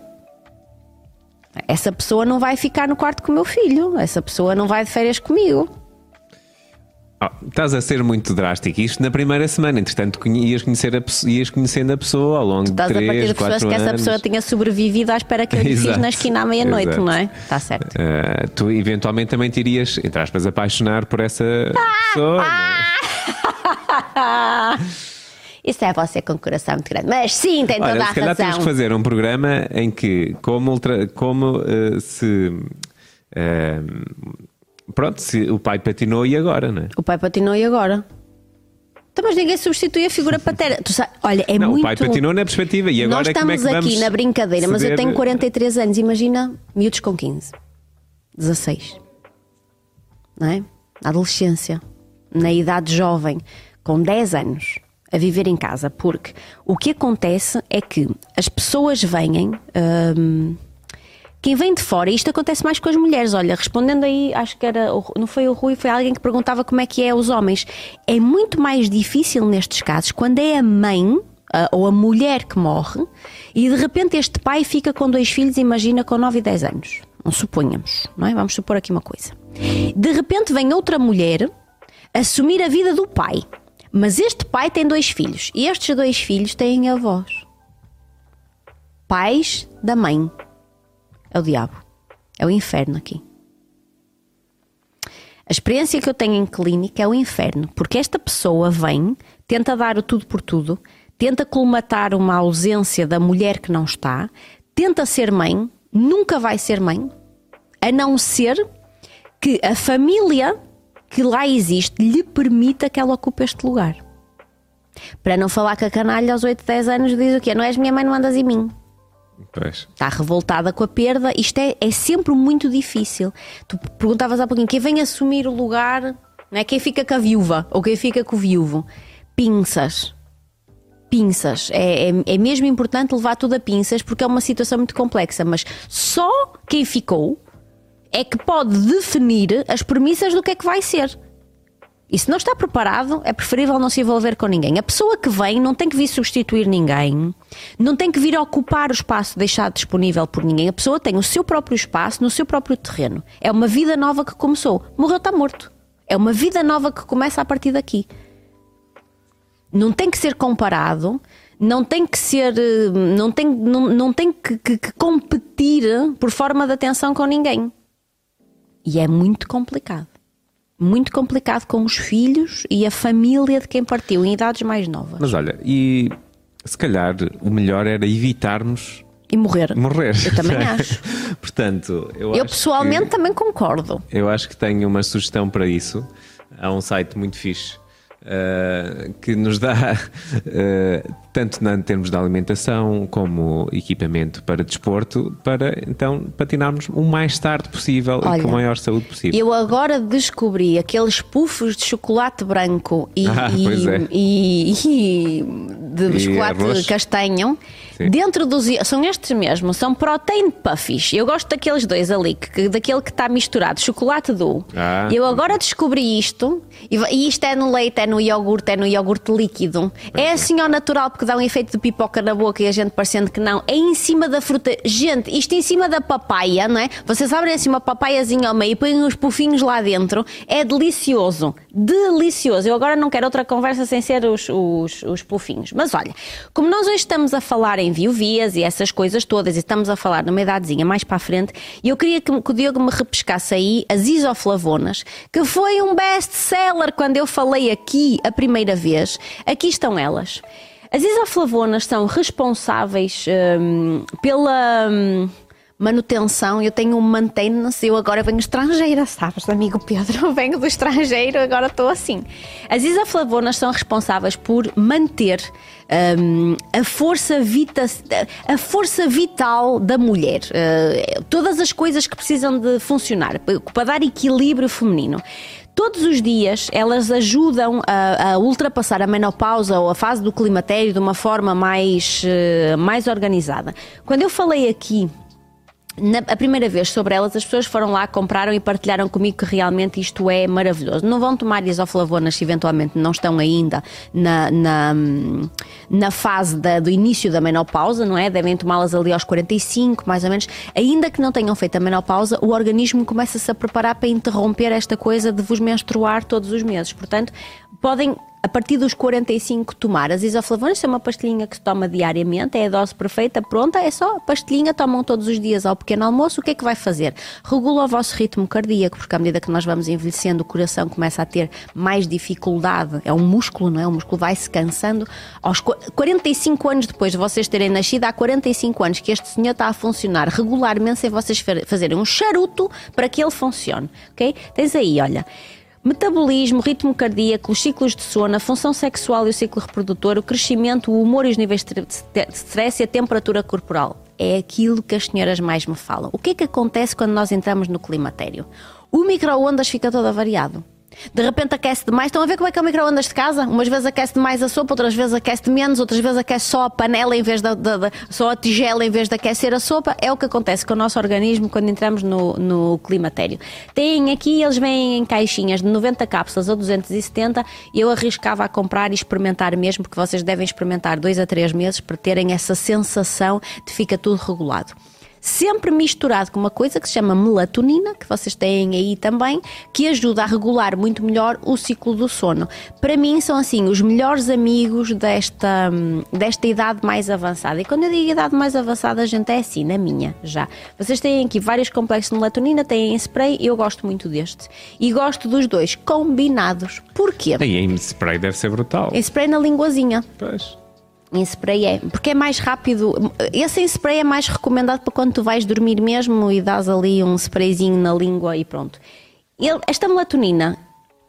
[1.68, 4.84] Essa pessoa não vai ficar no quarto com o meu filho, essa pessoa não vai
[4.84, 5.83] de férias comigo.
[7.24, 8.82] Oh, estás a ser muito drástico.
[8.82, 12.90] Isto na primeira semana, entretanto, ias, conhecer a, ias conhecendo a pessoa ao longo estás
[12.90, 15.62] de 3, a partir de pessoas que essa pessoa tinha sobrevivido à espera que eu
[15.62, 17.30] lhe fiz na esquina à meia-noite, não é?
[17.44, 17.94] Está certo.
[17.96, 22.44] Uh, tu eventualmente também te irias, entre aspas, apaixonar por essa ah, pessoa.
[24.16, 24.78] Ah,
[25.64, 27.08] Isso é você com um coração muito grande.
[27.08, 28.46] Mas sim, tem Olha, toda a se calhar razão.
[28.46, 32.50] temos que fazer um programa em que, como, ultra, como uh, se.
[33.36, 34.44] Uh,
[34.94, 36.90] Pronto, se o pai patinou e agora, não é?
[36.98, 38.06] O pai patinou e agora.
[39.14, 40.78] Então, mas ninguém substitui a figura paterna.
[40.88, 41.82] Sabes, olha, é não, muito.
[41.82, 44.68] O pai patinou na perspectiva e agora Nós estamos é como é aqui na brincadeira,
[44.68, 45.98] mas eu tenho 43 anos.
[46.00, 47.52] Imagina miúdos com 15,
[48.36, 49.00] 16,
[50.40, 50.64] não é?
[51.02, 51.80] Na adolescência,
[52.34, 53.40] na idade jovem,
[53.84, 54.80] com 10 anos,
[55.12, 55.92] a viver em casa.
[55.92, 56.34] Porque
[56.66, 59.52] o que acontece é que as pessoas vêm.
[60.18, 60.56] Hum,
[61.44, 63.34] quem vem de fora, isto acontece mais com as mulheres.
[63.34, 64.88] Olha, respondendo aí, acho que era,
[65.18, 67.68] não foi o Rui, foi alguém que perguntava como é que é os homens.
[68.08, 71.20] É muito mais difícil nestes casos quando é a mãe
[71.74, 73.06] ou a mulher que morre
[73.54, 77.02] e de repente este pai fica com dois filhos, imagina, com 9 e 10 anos.
[77.26, 78.34] Não suponhamos, não é?
[78.34, 79.34] Vamos supor aqui uma coisa.
[79.94, 81.52] De repente vem outra mulher
[82.14, 83.44] assumir a vida do pai.
[83.92, 87.46] Mas este pai tem dois filhos e estes dois filhos têm avós.
[89.10, 90.32] Pais da mãe.
[91.34, 91.74] É o diabo.
[92.38, 93.22] É o inferno aqui.
[95.46, 99.76] A experiência que eu tenho em clínica é o inferno, porque esta pessoa vem, tenta
[99.76, 100.80] dar o tudo por tudo,
[101.18, 104.30] tenta colmatar uma ausência da mulher que não está,
[104.74, 107.10] tenta ser mãe, nunca vai ser mãe,
[107.82, 108.56] a não ser
[109.42, 110.58] que a família
[111.10, 113.98] que lá existe lhe permita que ela ocupe este lugar.
[115.22, 117.54] Para não falar que a canalha aos 8, 10 anos diz o quê?
[117.54, 118.70] Não és minha mãe, não andas em mim.
[119.52, 119.88] Pois.
[119.92, 121.32] Está revoltada com a perda.
[121.36, 123.32] Isto é, é sempre muito difícil.
[123.68, 126.02] Tu perguntavas há pouquinho quem vem assumir o lugar,
[126.52, 126.64] não é?
[126.64, 128.86] quem fica com a viúva ou quem fica com o viúvo.
[129.36, 130.14] Pinças.
[131.10, 131.70] Pinças.
[131.72, 135.44] É, é, é mesmo importante levar tudo a pinças porque é uma situação muito complexa.
[135.44, 137.42] Mas só quem ficou
[138.12, 141.20] é que pode definir as premissas do que é que vai ser.
[142.14, 144.78] E se não está preparado, é preferível não se envolver com ninguém.
[144.78, 147.34] A pessoa que vem não tem que vir substituir ninguém,
[147.80, 150.70] não tem que vir ocupar o espaço deixado disponível por ninguém.
[150.70, 153.24] A pessoa tem o seu próprio espaço no seu próprio terreno.
[153.42, 154.86] É uma vida nova que começou.
[154.96, 155.72] Morreu, está morto.
[156.06, 158.06] É uma vida nova que começa a partir daqui.
[159.72, 161.20] Não tem que ser comparado,
[161.60, 162.54] não tem que ser,
[163.18, 165.84] não tem, não, não tem que, que, que competir
[166.20, 167.72] por forma de atenção com ninguém.
[168.86, 170.13] E é muito complicado
[170.84, 175.20] muito complicado com os filhos e a família de quem partiu em idades mais novas.
[175.20, 176.10] Mas olha, e
[176.66, 179.76] se calhar o melhor era evitarmos e morrer.
[179.76, 180.14] Morrer.
[180.26, 181.02] Eu também acho.
[181.42, 184.02] Portanto, eu, eu pessoalmente também concordo.
[184.12, 186.08] Eu acho que tenho uma sugestão para isso.
[186.58, 187.78] Há um site muito fixe
[188.22, 195.82] uh, que nos dá, uh, tanto em termos de alimentação como equipamento para desporto, para
[195.88, 199.40] então patinarmos o mais tarde possível Olha, e com a maior saúde possível.
[199.40, 204.08] Eu agora descobri aqueles puffs de chocolate branco e, ah, e, é.
[204.12, 205.46] e, e
[205.96, 206.86] de chocolate arroz.
[206.86, 207.58] castanho
[207.98, 208.10] Sim.
[208.10, 208.66] Dentro dos.
[208.84, 211.14] São estes mesmo, são protein puffies.
[211.14, 214.66] Eu gosto daqueles dois ali, que, daquele que está misturado, chocolate do.
[214.76, 218.86] Ah, eu agora descobri isto, e, isto é no leite, é no iogurte, é no
[218.86, 219.92] iogurte líquido.
[220.14, 222.92] É assim ao natural, porque dá um efeito de pipoca na boca e a gente
[222.92, 223.64] parecendo que não.
[223.68, 224.72] É em cima da fruta.
[224.86, 226.90] Gente, isto em cima da papaya, não é?
[227.06, 230.26] Vocês abrem assim uma papaiazinha ao meio e põem os pufinhos lá dentro.
[230.48, 231.56] É delicioso.
[231.74, 232.68] Delicioso.
[232.68, 235.72] Eu agora não quero outra conversa sem ser os, os, os pufinhos.
[235.74, 236.14] Mas olha,
[236.54, 239.96] como nós hoje estamos a falar em vias e essas coisas todas, e estamos a
[239.96, 241.54] falar numa idadezinha mais para a frente,
[241.84, 245.96] e eu queria que, que o Diogo me repescasse aí as isoflavonas, que foi um
[245.96, 249.20] best-seller quando eu falei aqui a primeira vez.
[249.46, 250.42] Aqui estão elas.
[250.94, 253.26] As isoflavonas são responsáveis
[253.60, 254.88] hum, pela.
[254.92, 255.28] Hum,
[255.84, 260.28] manutenção, eu tenho um maintenance, eu agora venho estrangeira, sabes, amigo Pedro?
[260.28, 262.24] Eu venho do estrangeiro, agora estou assim.
[262.70, 265.42] As isoflavonas são responsáveis por manter
[266.18, 267.86] um, a, força vita,
[268.48, 270.42] a força vital da mulher.
[270.52, 275.22] Uh, todas as coisas que precisam de funcionar para dar equilíbrio feminino.
[275.76, 280.94] Todos os dias elas ajudam a, a, ultrapassar a menopausa ou a fase do climatério
[280.94, 283.74] de uma forma mais, uh, mais organizada.
[284.06, 285.10] Quando eu falei aqui
[285.96, 289.46] na, a primeira vez sobre elas, as pessoas foram lá, compraram e partilharam comigo que
[289.46, 291.06] realmente isto é maravilhoso.
[291.06, 293.84] Não vão tomar isoflavonas se eventualmente não estão ainda
[294.14, 294.96] na, na,
[295.90, 298.30] na fase da, do início da menopausa, não é?
[298.30, 300.48] Devem tomá-las ali aos 45, mais ou menos.
[300.74, 304.98] Ainda que não tenham feito a menopausa, o organismo começa-se a preparar para interromper esta
[304.98, 306.92] coisa de vos menstruar todos os meses.
[306.92, 307.32] Portanto,
[307.80, 312.58] podem a partir dos 45 tomar as isoflavonas, é uma pastilhinha que se toma diariamente,
[312.58, 316.42] é a dose perfeita, pronta, é só pastilhinha, tomam todos os dias ao pequeno almoço,
[316.42, 317.16] o que é que vai fazer?
[317.42, 321.22] Regula o vosso ritmo cardíaco, porque à medida que nós vamos envelhecendo, o coração começa
[321.22, 323.88] a ter mais dificuldade, é um músculo, não é?
[323.88, 325.08] O músculo vai se cansando.
[325.42, 329.68] Aos 45 anos depois de vocês terem nascido, há 45 anos que este senhor está
[329.68, 334.36] a funcionar regularmente sem vocês fazerem um charuto para que ele funcione, ok?
[334.54, 335.26] Tens aí, olha
[335.84, 340.24] metabolismo, ritmo cardíaco, os ciclos de sono, a função sexual e o ciclo reprodutor, o
[340.24, 341.86] crescimento, o humor e os níveis de
[342.34, 344.02] stress e a temperatura corporal.
[344.18, 346.10] É aquilo que as senhoras mais me falam.
[346.14, 348.46] O que é que acontece quando nós entramos no climatério?
[348.92, 350.64] O micro-ondas fica todo avariado.
[351.14, 352.08] De repente aquece demais.
[352.08, 353.44] Estão a ver como é que é o micro-ondas de casa?
[353.44, 356.70] Umas vezes aquece demais a sopa, outras vezes aquece menos, outras vezes aquece só a
[356.70, 359.96] panela em vez da, da, da, só a tigela em vez de aquecer a sopa.
[360.02, 363.40] É o que acontece com o nosso organismo quando entramos no, no climatério.
[363.74, 367.46] Tem aqui, eles vêm em caixinhas de 90 cápsulas a 270.
[367.74, 371.80] Eu arriscava a comprar e experimentar mesmo, porque vocês devem experimentar dois a três meses
[371.80, 374.74] para terem essa sensação de fica tudo regulado
[375.24, 379.88] sempre misturado com uma coisa que se chama melatonina, que vocês têm aí também, que
[379.88, 382.46] ajuda a regular muito melhor o ciclo do sono.
[382.82, 385.72] Para mim, são assim os melhores amigos desta,
[386.12, 387.62] desta idade mais avançada.
[387.62, 390.46] E quando eu digo idade mais avançada, a gente é assim, na minha já.
[390.78, 394.50] Vocês têm aqui vários complexos de melatonina, têm em spray, eu gosto muito deste.
[394.78, 396.82] E gosto dos dois combinados.
[396.94, 397.38] Porquê?
[397.40, 398.90] E em spray deve ser brutal.
[398.92, 400.04] Em spray na linguazinha.
[400.18, 400.63] Pois.
[401.14, 403.12] Em spray é, porque é mais rápido.
[403.32, 407.04] Esse em spray é mais recomendado para quando tu vais dormir mesmo e dás ali
[407.04, 408.80] um sprayzinho na língua e pronto.
[409.40, 410.58] Ele, esta melatonina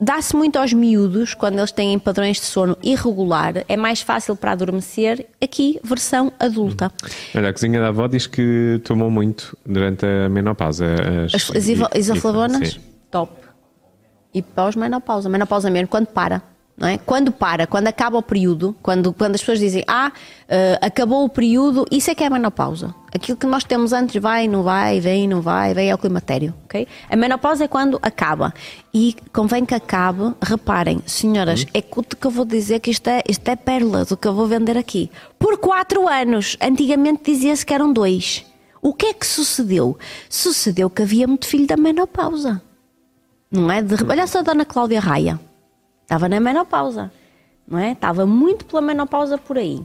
[0.01, 4.53] dá-se muito aos miúdos quando eles têm padrões de sono irregular, é mais fácil para
[4.53, 5.27] adormecer.
[5.43, 6.93] Aqui, versão adulta.
[7.35, 10.87] Olha, a cozinha da avó diz que tomou muito durante a menopausa.
[11.33, 12.79] As, as isoflavonas?
[13.11, 13.33] Top.
[14.33, 15.29] E pós-menopausa.
[15.29, 16.43] Menopausa mesmo, quando para.
[16.81, 16.99] É?
[16.99, 21.29] Quando para, quando acaba o período, quando, quando as pessoas dizem, ah, uh, acabou o
[21.29, 22.93] período, isso é que é a menopausa.
[23.15, 26.53] Aquilo que nós temos antes vai, não vai, vem, não vai, vem é o climatério,
[26.65, 26.89] ok?
[27.09, 28.53] A menopausa é quando acaba.
[28.93, 31.67] E convém que acabe, reparem, senhoras, hum.
[31.75, 34.49] é que eu vou dizer que isto é, isto é pérola do que eu vou
[34.49, 35.13] vender aqui.
[35.39, 38.45] Por quatro anos, antigamente dizia-se que eram dois.
[38.83, 39.97] O que é que sucedeu?
[40.29, 42.61] Sucedeu que havia muito filho da menopausa.
[43.49, 43.81] Não é?
[43.81, 43.95] De...
[44.09, 45.39] Olha só a dona Cláudia Raia.
[46.05, 47.11] Estava na menopausa,
[47.67, 47.93] não é?
[47.93, 49.83] Estava muito pela menopausa por aí.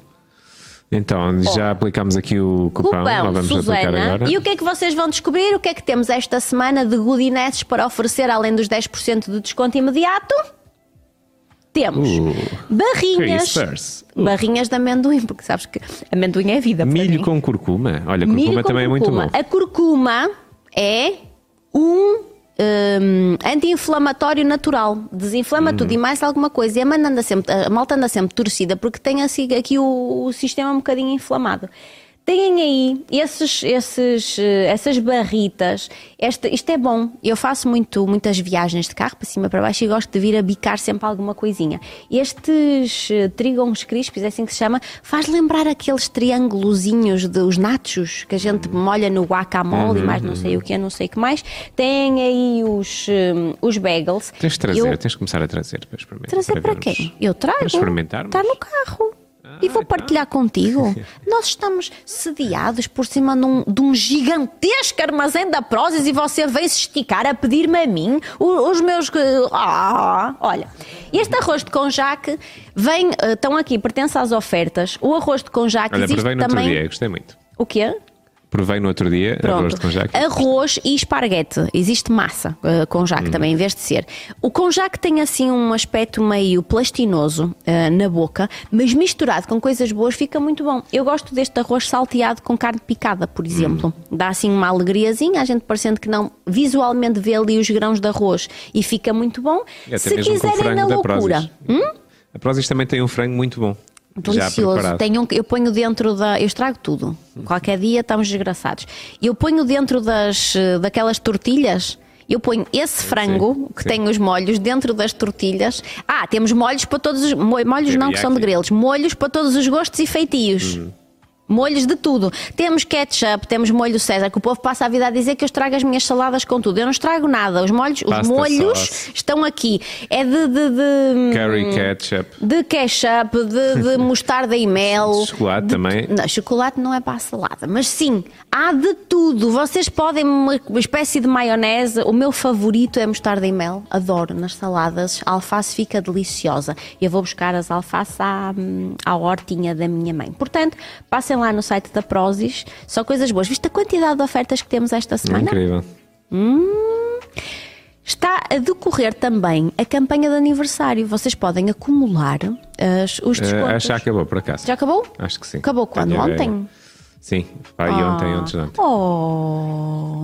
[0.91, 4.29] Então, já aplicamos aqui o cupão, cupão vamos Susana, agora.
[4.29, 5.55] E o que é que vocês vão descobrir?
[5.55, 9.39] O que é que temos esta semana de goodinesses para oferecer além dos 10% de
[9.39, 10.33] desconto imediato?
[11.71, 12.35] Temos uh,
[12.67, 13.55] barrinhas,
[14.15, 14.23] uh.
[14.23, 15.79] barrinhas de amendoim, porque sabes que
[16.11, 16.83] amendoim é vida.
[16.85, 18.01] Milho com curcuma.
[18.07, 18.81] Olha, curcuma também curcuma.
[18.83, 19.29] é muito bom.
[19.31, 20.31] A curcuma
[20.75, 21.13] é
[21.71, 22.28] um
[22.59, 26.01] um, anti-inflamatório natural, desinflama tudo e uhum.
[26.01, 26.79] mais alguma coisa.
[26.79, 30.33] E a, anda sempre, a malta anda sempre torcida porque tem assim, aqui o, o
[30.33, 31.69] sistema um bocadinho inflamado.
[32.29, 35.89] Têm aí esses, esses, eh, essas barritas.
[36.15, 37.09] Esta, isto é bom.
[37.23, 40.37] Eu faço muito, muitas viagens de carro para cima para baixo e gosto de vir
[40.37, 41.81] a bicar sempre alguma coisinha.
[42.11, 48.25] Estes uh, trigons crispos, é assim que se chama, faz lembrar aqueles triângulozinhos dos nachos
[48.25, 51.07] que a gente molha no guacamole uhum, e mais não sei o que, não sei
[51.07, 51.43] o que mais.
[51.75, 54.31] Tem aí os, um, os bagels.
[54.39, 54.97] Tens de trazer, Eu...
[54.99, 56.29] tens de começar a trazer para experimentar.
[56.29, 57.11] Trazer para, para quem?
[57.19, 57.57] Eu trago.
[57.57, 58.25] Para experimentar.
[58.27, 59.18] Está no carro
[59.61, 60.95] e vou partilhar contigo.
[61.27, 66.47] Nós estamos sediados por cima de um, de um gigantesco armazém da Prozis e você
[66.47, 69.11] veio se esticar a pedir-me a mim os, meus.
[69.51, 70.67] Ah, olha,
[71.11, 72.39] este arroz de conjaque
[72.75, 73.11] vem.
[73.21, 74.97] Eh, estão aqui, pertence às ofertas.
[75.01, 76.69] O arroz de conjaque olha, existe também.
[76.69, 77.37] Dia, gostei muito.
[77.57, 77.95] O quê?
[78.49, 79.59] Provei no outro dia Pronto.
[79.59, 80.17] arroz de conjac.
[80.17, 81.67] Arroz e esparguete.
[81.73, 83.31] Existe massa uh, com jaque hum.
[83.31, 84.05] também, em vez de ser.
[84.41, 89.91] O conjac tem assim um aspecto meio plastinoso uh, na boca, mas misturado com coisas
[89.91, 90.81] boas fica muito bom.
[90.91, 93.93] Eu gosto deste arroz salteado com carne picada, por exemplo.
[94.11, 94.17] Hum.
[94.17, 98.07] Dá assim uma alegriazinha, a gente parecendo que não visualmente vê ali os grãos de
[98.07, 99.61] arroz e fica muito bom.
[99.97, 101.49] Se quiserem na loucura.
[101.67, 101.99] Hum?
[102.33, 103.75] A Prozis também tem um frango muito bom.
[104.21, 104.97] Delicioso.
[104.97, 106.39] Tenho, eu ponho dentro da.
[106.39, 107.17] Eu estrago tudo.
[107.45, 108.85] Qualquer dia estamos desgraçados.
[109.21, 111.97] Eu ponho dentro das, daquelas tortilhas.
[112.29, 113.89] Eu ponho esse frango sim, que sim.
[113.89, 115.83] tem os molhos dentro das tortilhas.
[116.07, 117.33] Ah, temos molhos para todos os.
[117.33, 118.69] Molhos não, que são de grelos.
[118.69, 120.75] Molhos para todos os gostos e feitios.
[120.75, 120.91] Uhum
[121.49, 122.31] molhos de tudo.
[122.55, 125.47] Temos ketchup, temos molho César, que o povo passa a vida a dizer que eu
[125.47, 126.77] estrago as minhas saladas com tudo.
[126.77, 127.63] Eu não estrago nada.
[127.63, 129.11] Os molhos, os molhos sauce.
[129.13, 129.81] estão aqui.
[130.09, 135.25] É de, de, de curry ketchup, de ketchup, de, de mostarda e mel.
[135.25, 136.07] chocolate de, também.
[136.07, 139.51] Não, chocolate não é para a salada, mas sim, há de tudo.
[139.51, 142.01] Vocês podem uma, uma espécie de maionese.
[142.01, 143.83] O meu favorito é mostarda e mel.
[143.89, 145.21] Adoro nas saladas.
[145.25, 146.75] A alface fica deliciosa.
[147.01, 148.53] Eu vou buscar as alfaces à,
[149.05, 150.31] à hortinha da minha mãe.
[150.31, 150.77] Portanto,
[151.09, 153.47] passem lá no site da Prozis, só coisas boas.
[153.47, 155.43] Viste a quantidade de ofertas que temos esta semana?
[155.43, 155.83] Incrível.
[156.31, 157.19] Hum,
[158.03, 161.05] está a decorrer também a campanha de aniversário.
[161.07, 162.39] Vocês podem acumular
[163.03, 163.69] as, os eh, descontos.
[163.71, 164.67] Uh, acho que já acabou, por acaso.
[164.67, 165.05] Já acabou?
[165.17, 165.57] Acho que sim.
[165.57, 166.15] Acabou quando?
[166.15, 166.67] Ontem?
[167.19, 167.45] Sim,
[167.77, 168.13] vai ah.
[168.13, 168.81] ontem, ontem, ontem.
[168.81, 170.23] Oh.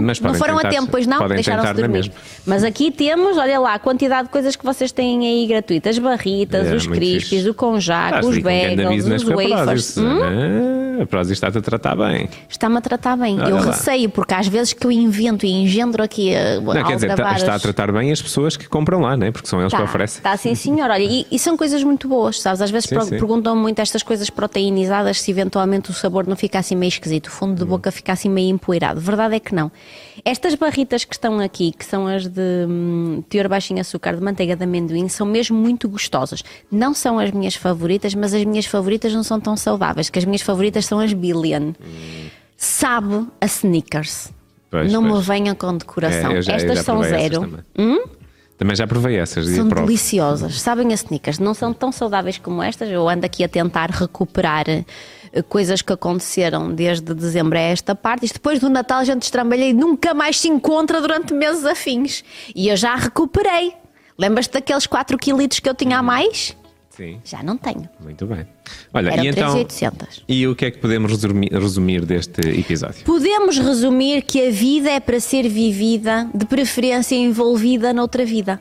[0.00, 2.12] Mas não foram tentar, a tempo, pois não, deixaram-se dormir.
[2.44, 6.66] Mas aqui temos, olha lá, a quantidade de coisas que vocês têm aí gratuitas: barritas,
[6.66, 9.96] é, os crispies, o conjac, os bagels, os wafers.
[9.96, 10.85] Hum?
[11.02, 12.28] A Prozis está-te a tratar bem.
[12.48, 13.40] Está-me a tratar bem.
[13.40, 13.66] Olha eu lá.
[13.66, 17.36] receio, porque às vezes que eu invento e engendro aqui a, não, quer dizer, está,
[17.36, 19.30] está, a tratar bem as pessoas que compram lá, né?
[19.30, 20.18] porque são eles tá, que oferecem.
[20.18, 20.90] Está sim, senhor.
[20.90, 22.60] Olha, e, e, são coisas muito boas, sabes?
[22.60, 26.88] Às vezes perguntam muito estas coisas proteinizadas se eventualmente o sabor não fica assim meio
[26.88, 27.66] esquisito, o fundo de hum.
[27.66, 29.00] boca fica assim meio empoeirado.
[29.00, 29.70] Verdade é que não.
[30.24, 34.22] Estas barritas que estão aqui, que são as de hum, teor baixo em açúcar, de
[34.22, 36.42] manteiga de amendoim, são mesmo muito gostosas.
[36.70, 40.24] Não são as minhas favoritas, mas as minhas favoritas não são tão saudáveis, que as
[40.24, 41.72] minhas favoritas são as Billion.
[41.80, 42.28] Hum.
[42.56, 44.32] Sabe a sneakers.
[44.70, 45.14] Pois, não pois.
[45.14, 46.32] me venha com decoração.
[46.32, 47.40] É, já, Estas são zero.
[47.40, 47.60] Também.
[47.78, 48.04] Hum?
[48.58, 48.76] também.
[48.76, 49.46] já provei essas.
[49.48, 50.60] São deliciosas.
[50.60, 51.38] Sabem as sneakers.
[51.38, 52.90] Não são tão saudáveis como estas.
[52.90, 54.84] Eu ando aqui a tentar recuperar eh,
[55.48, 58.24] coisas que aconteceram desde dezembro a esta parte.
[58.26, 62.24] Isto depois do Natal a gente estrambelha e nunca mais se encontra durante meses afins.
[62.54, 63.74] E eu já recuperei.
[64.18, 66.56] Lembras-te daqueles 4 quilos que eu tinha a mais?
[66.90, 67.20] Sim.
[67.24, 67.88] Já não tenho.
[68.00, 68.46] Muito bem.
[68.92, 69.66] Olha, e então,
[70.28, 73.04] e o que é que podemos resumir, resumir deste episódio?
[73.04, 78.60] Podemos resumir que a vida é para ser vivida, de preferência envolvida noutra vida.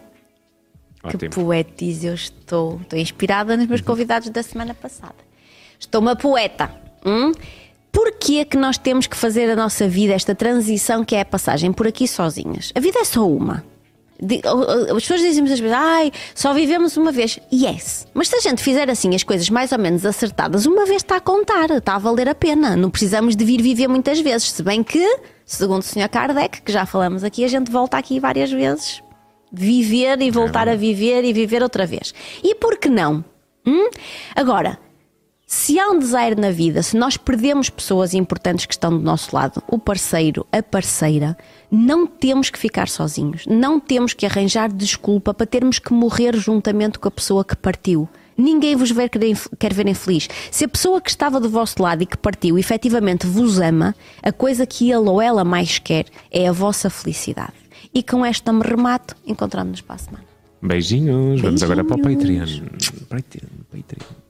[1.03, 1.19] Ótimo.
[1.19, 2.79] Que poetis eu estou.
[2.81, 3.87] Estou inspirada nos meus uhum.
[3.87, 5.15] convidados da semana passada.
[5.79, 6.71] Estou uma poeta.
[7.05, 7.31] Hum?
[7.91, 11.71] Porquê que nós temos que fazer a nossa vida, esta transição que é a passagem
[11.71, 12.73] por aqui sozinhas?
[12.75, 13.63] A vida é só uma.
[14.21, 17.39] As pessoas dizem muitas vezes, ai, só vivemos uma vez.
[17.51, 18.07] Yes.
[18.13, 21.17] Mas se a gente fizer assim as coisas mais ou menos acertadas, uma vez está
[21.17, 22.75] a contar, está a valer a pena.
[22.75, 24.51] Não precisamos de vir viver muitas vezes.
[24.51, 26.09] Se bem que, segundo o Sr.
[26.09, 29.01] Kardec, que já falamos aqui, a gente volta aqui várias vezes.
[29.51, 32.13] Viver e voltar é a viver e viver outra vez.
[32.43, 33.23] E por que não?
[33.65, 33.89] Hum?
[34.35, 34.77] Agora,
[35.55, 39.33] se há um desaire na vida, se nós perdemos pessoas importantes que estão do nosso
[39.33, 41.35] lado, o parceiro, a parceira,
[41.71, 43.45] não temos que ficar sozinhos.
[43.47, 48.07] Não temos que arranjar desculpa para termos que morrer juntamente com a pessoa que partiu.
[48.37, 49.09] Ninguém vos ver,
[49.57, 50.27] quer ver infeliz.
[50.51, 54.33] Se a pessoa que estava do vosso lado e que partiu efetivamente vos ama, a
[54.33, 57.53] coisa que ele ou ela mais quer é a vossa felicidade.
[57.93, 60.25] E com esta me remato, encontramos-nos para a semana.
[60.61, 61.15] Beijinhos.
[61.15, 61.41] Beijinhos.
[61.41, 62.45] Vamos agora para o Patreon.
[63.07, 64.24] Patreon, Patreon.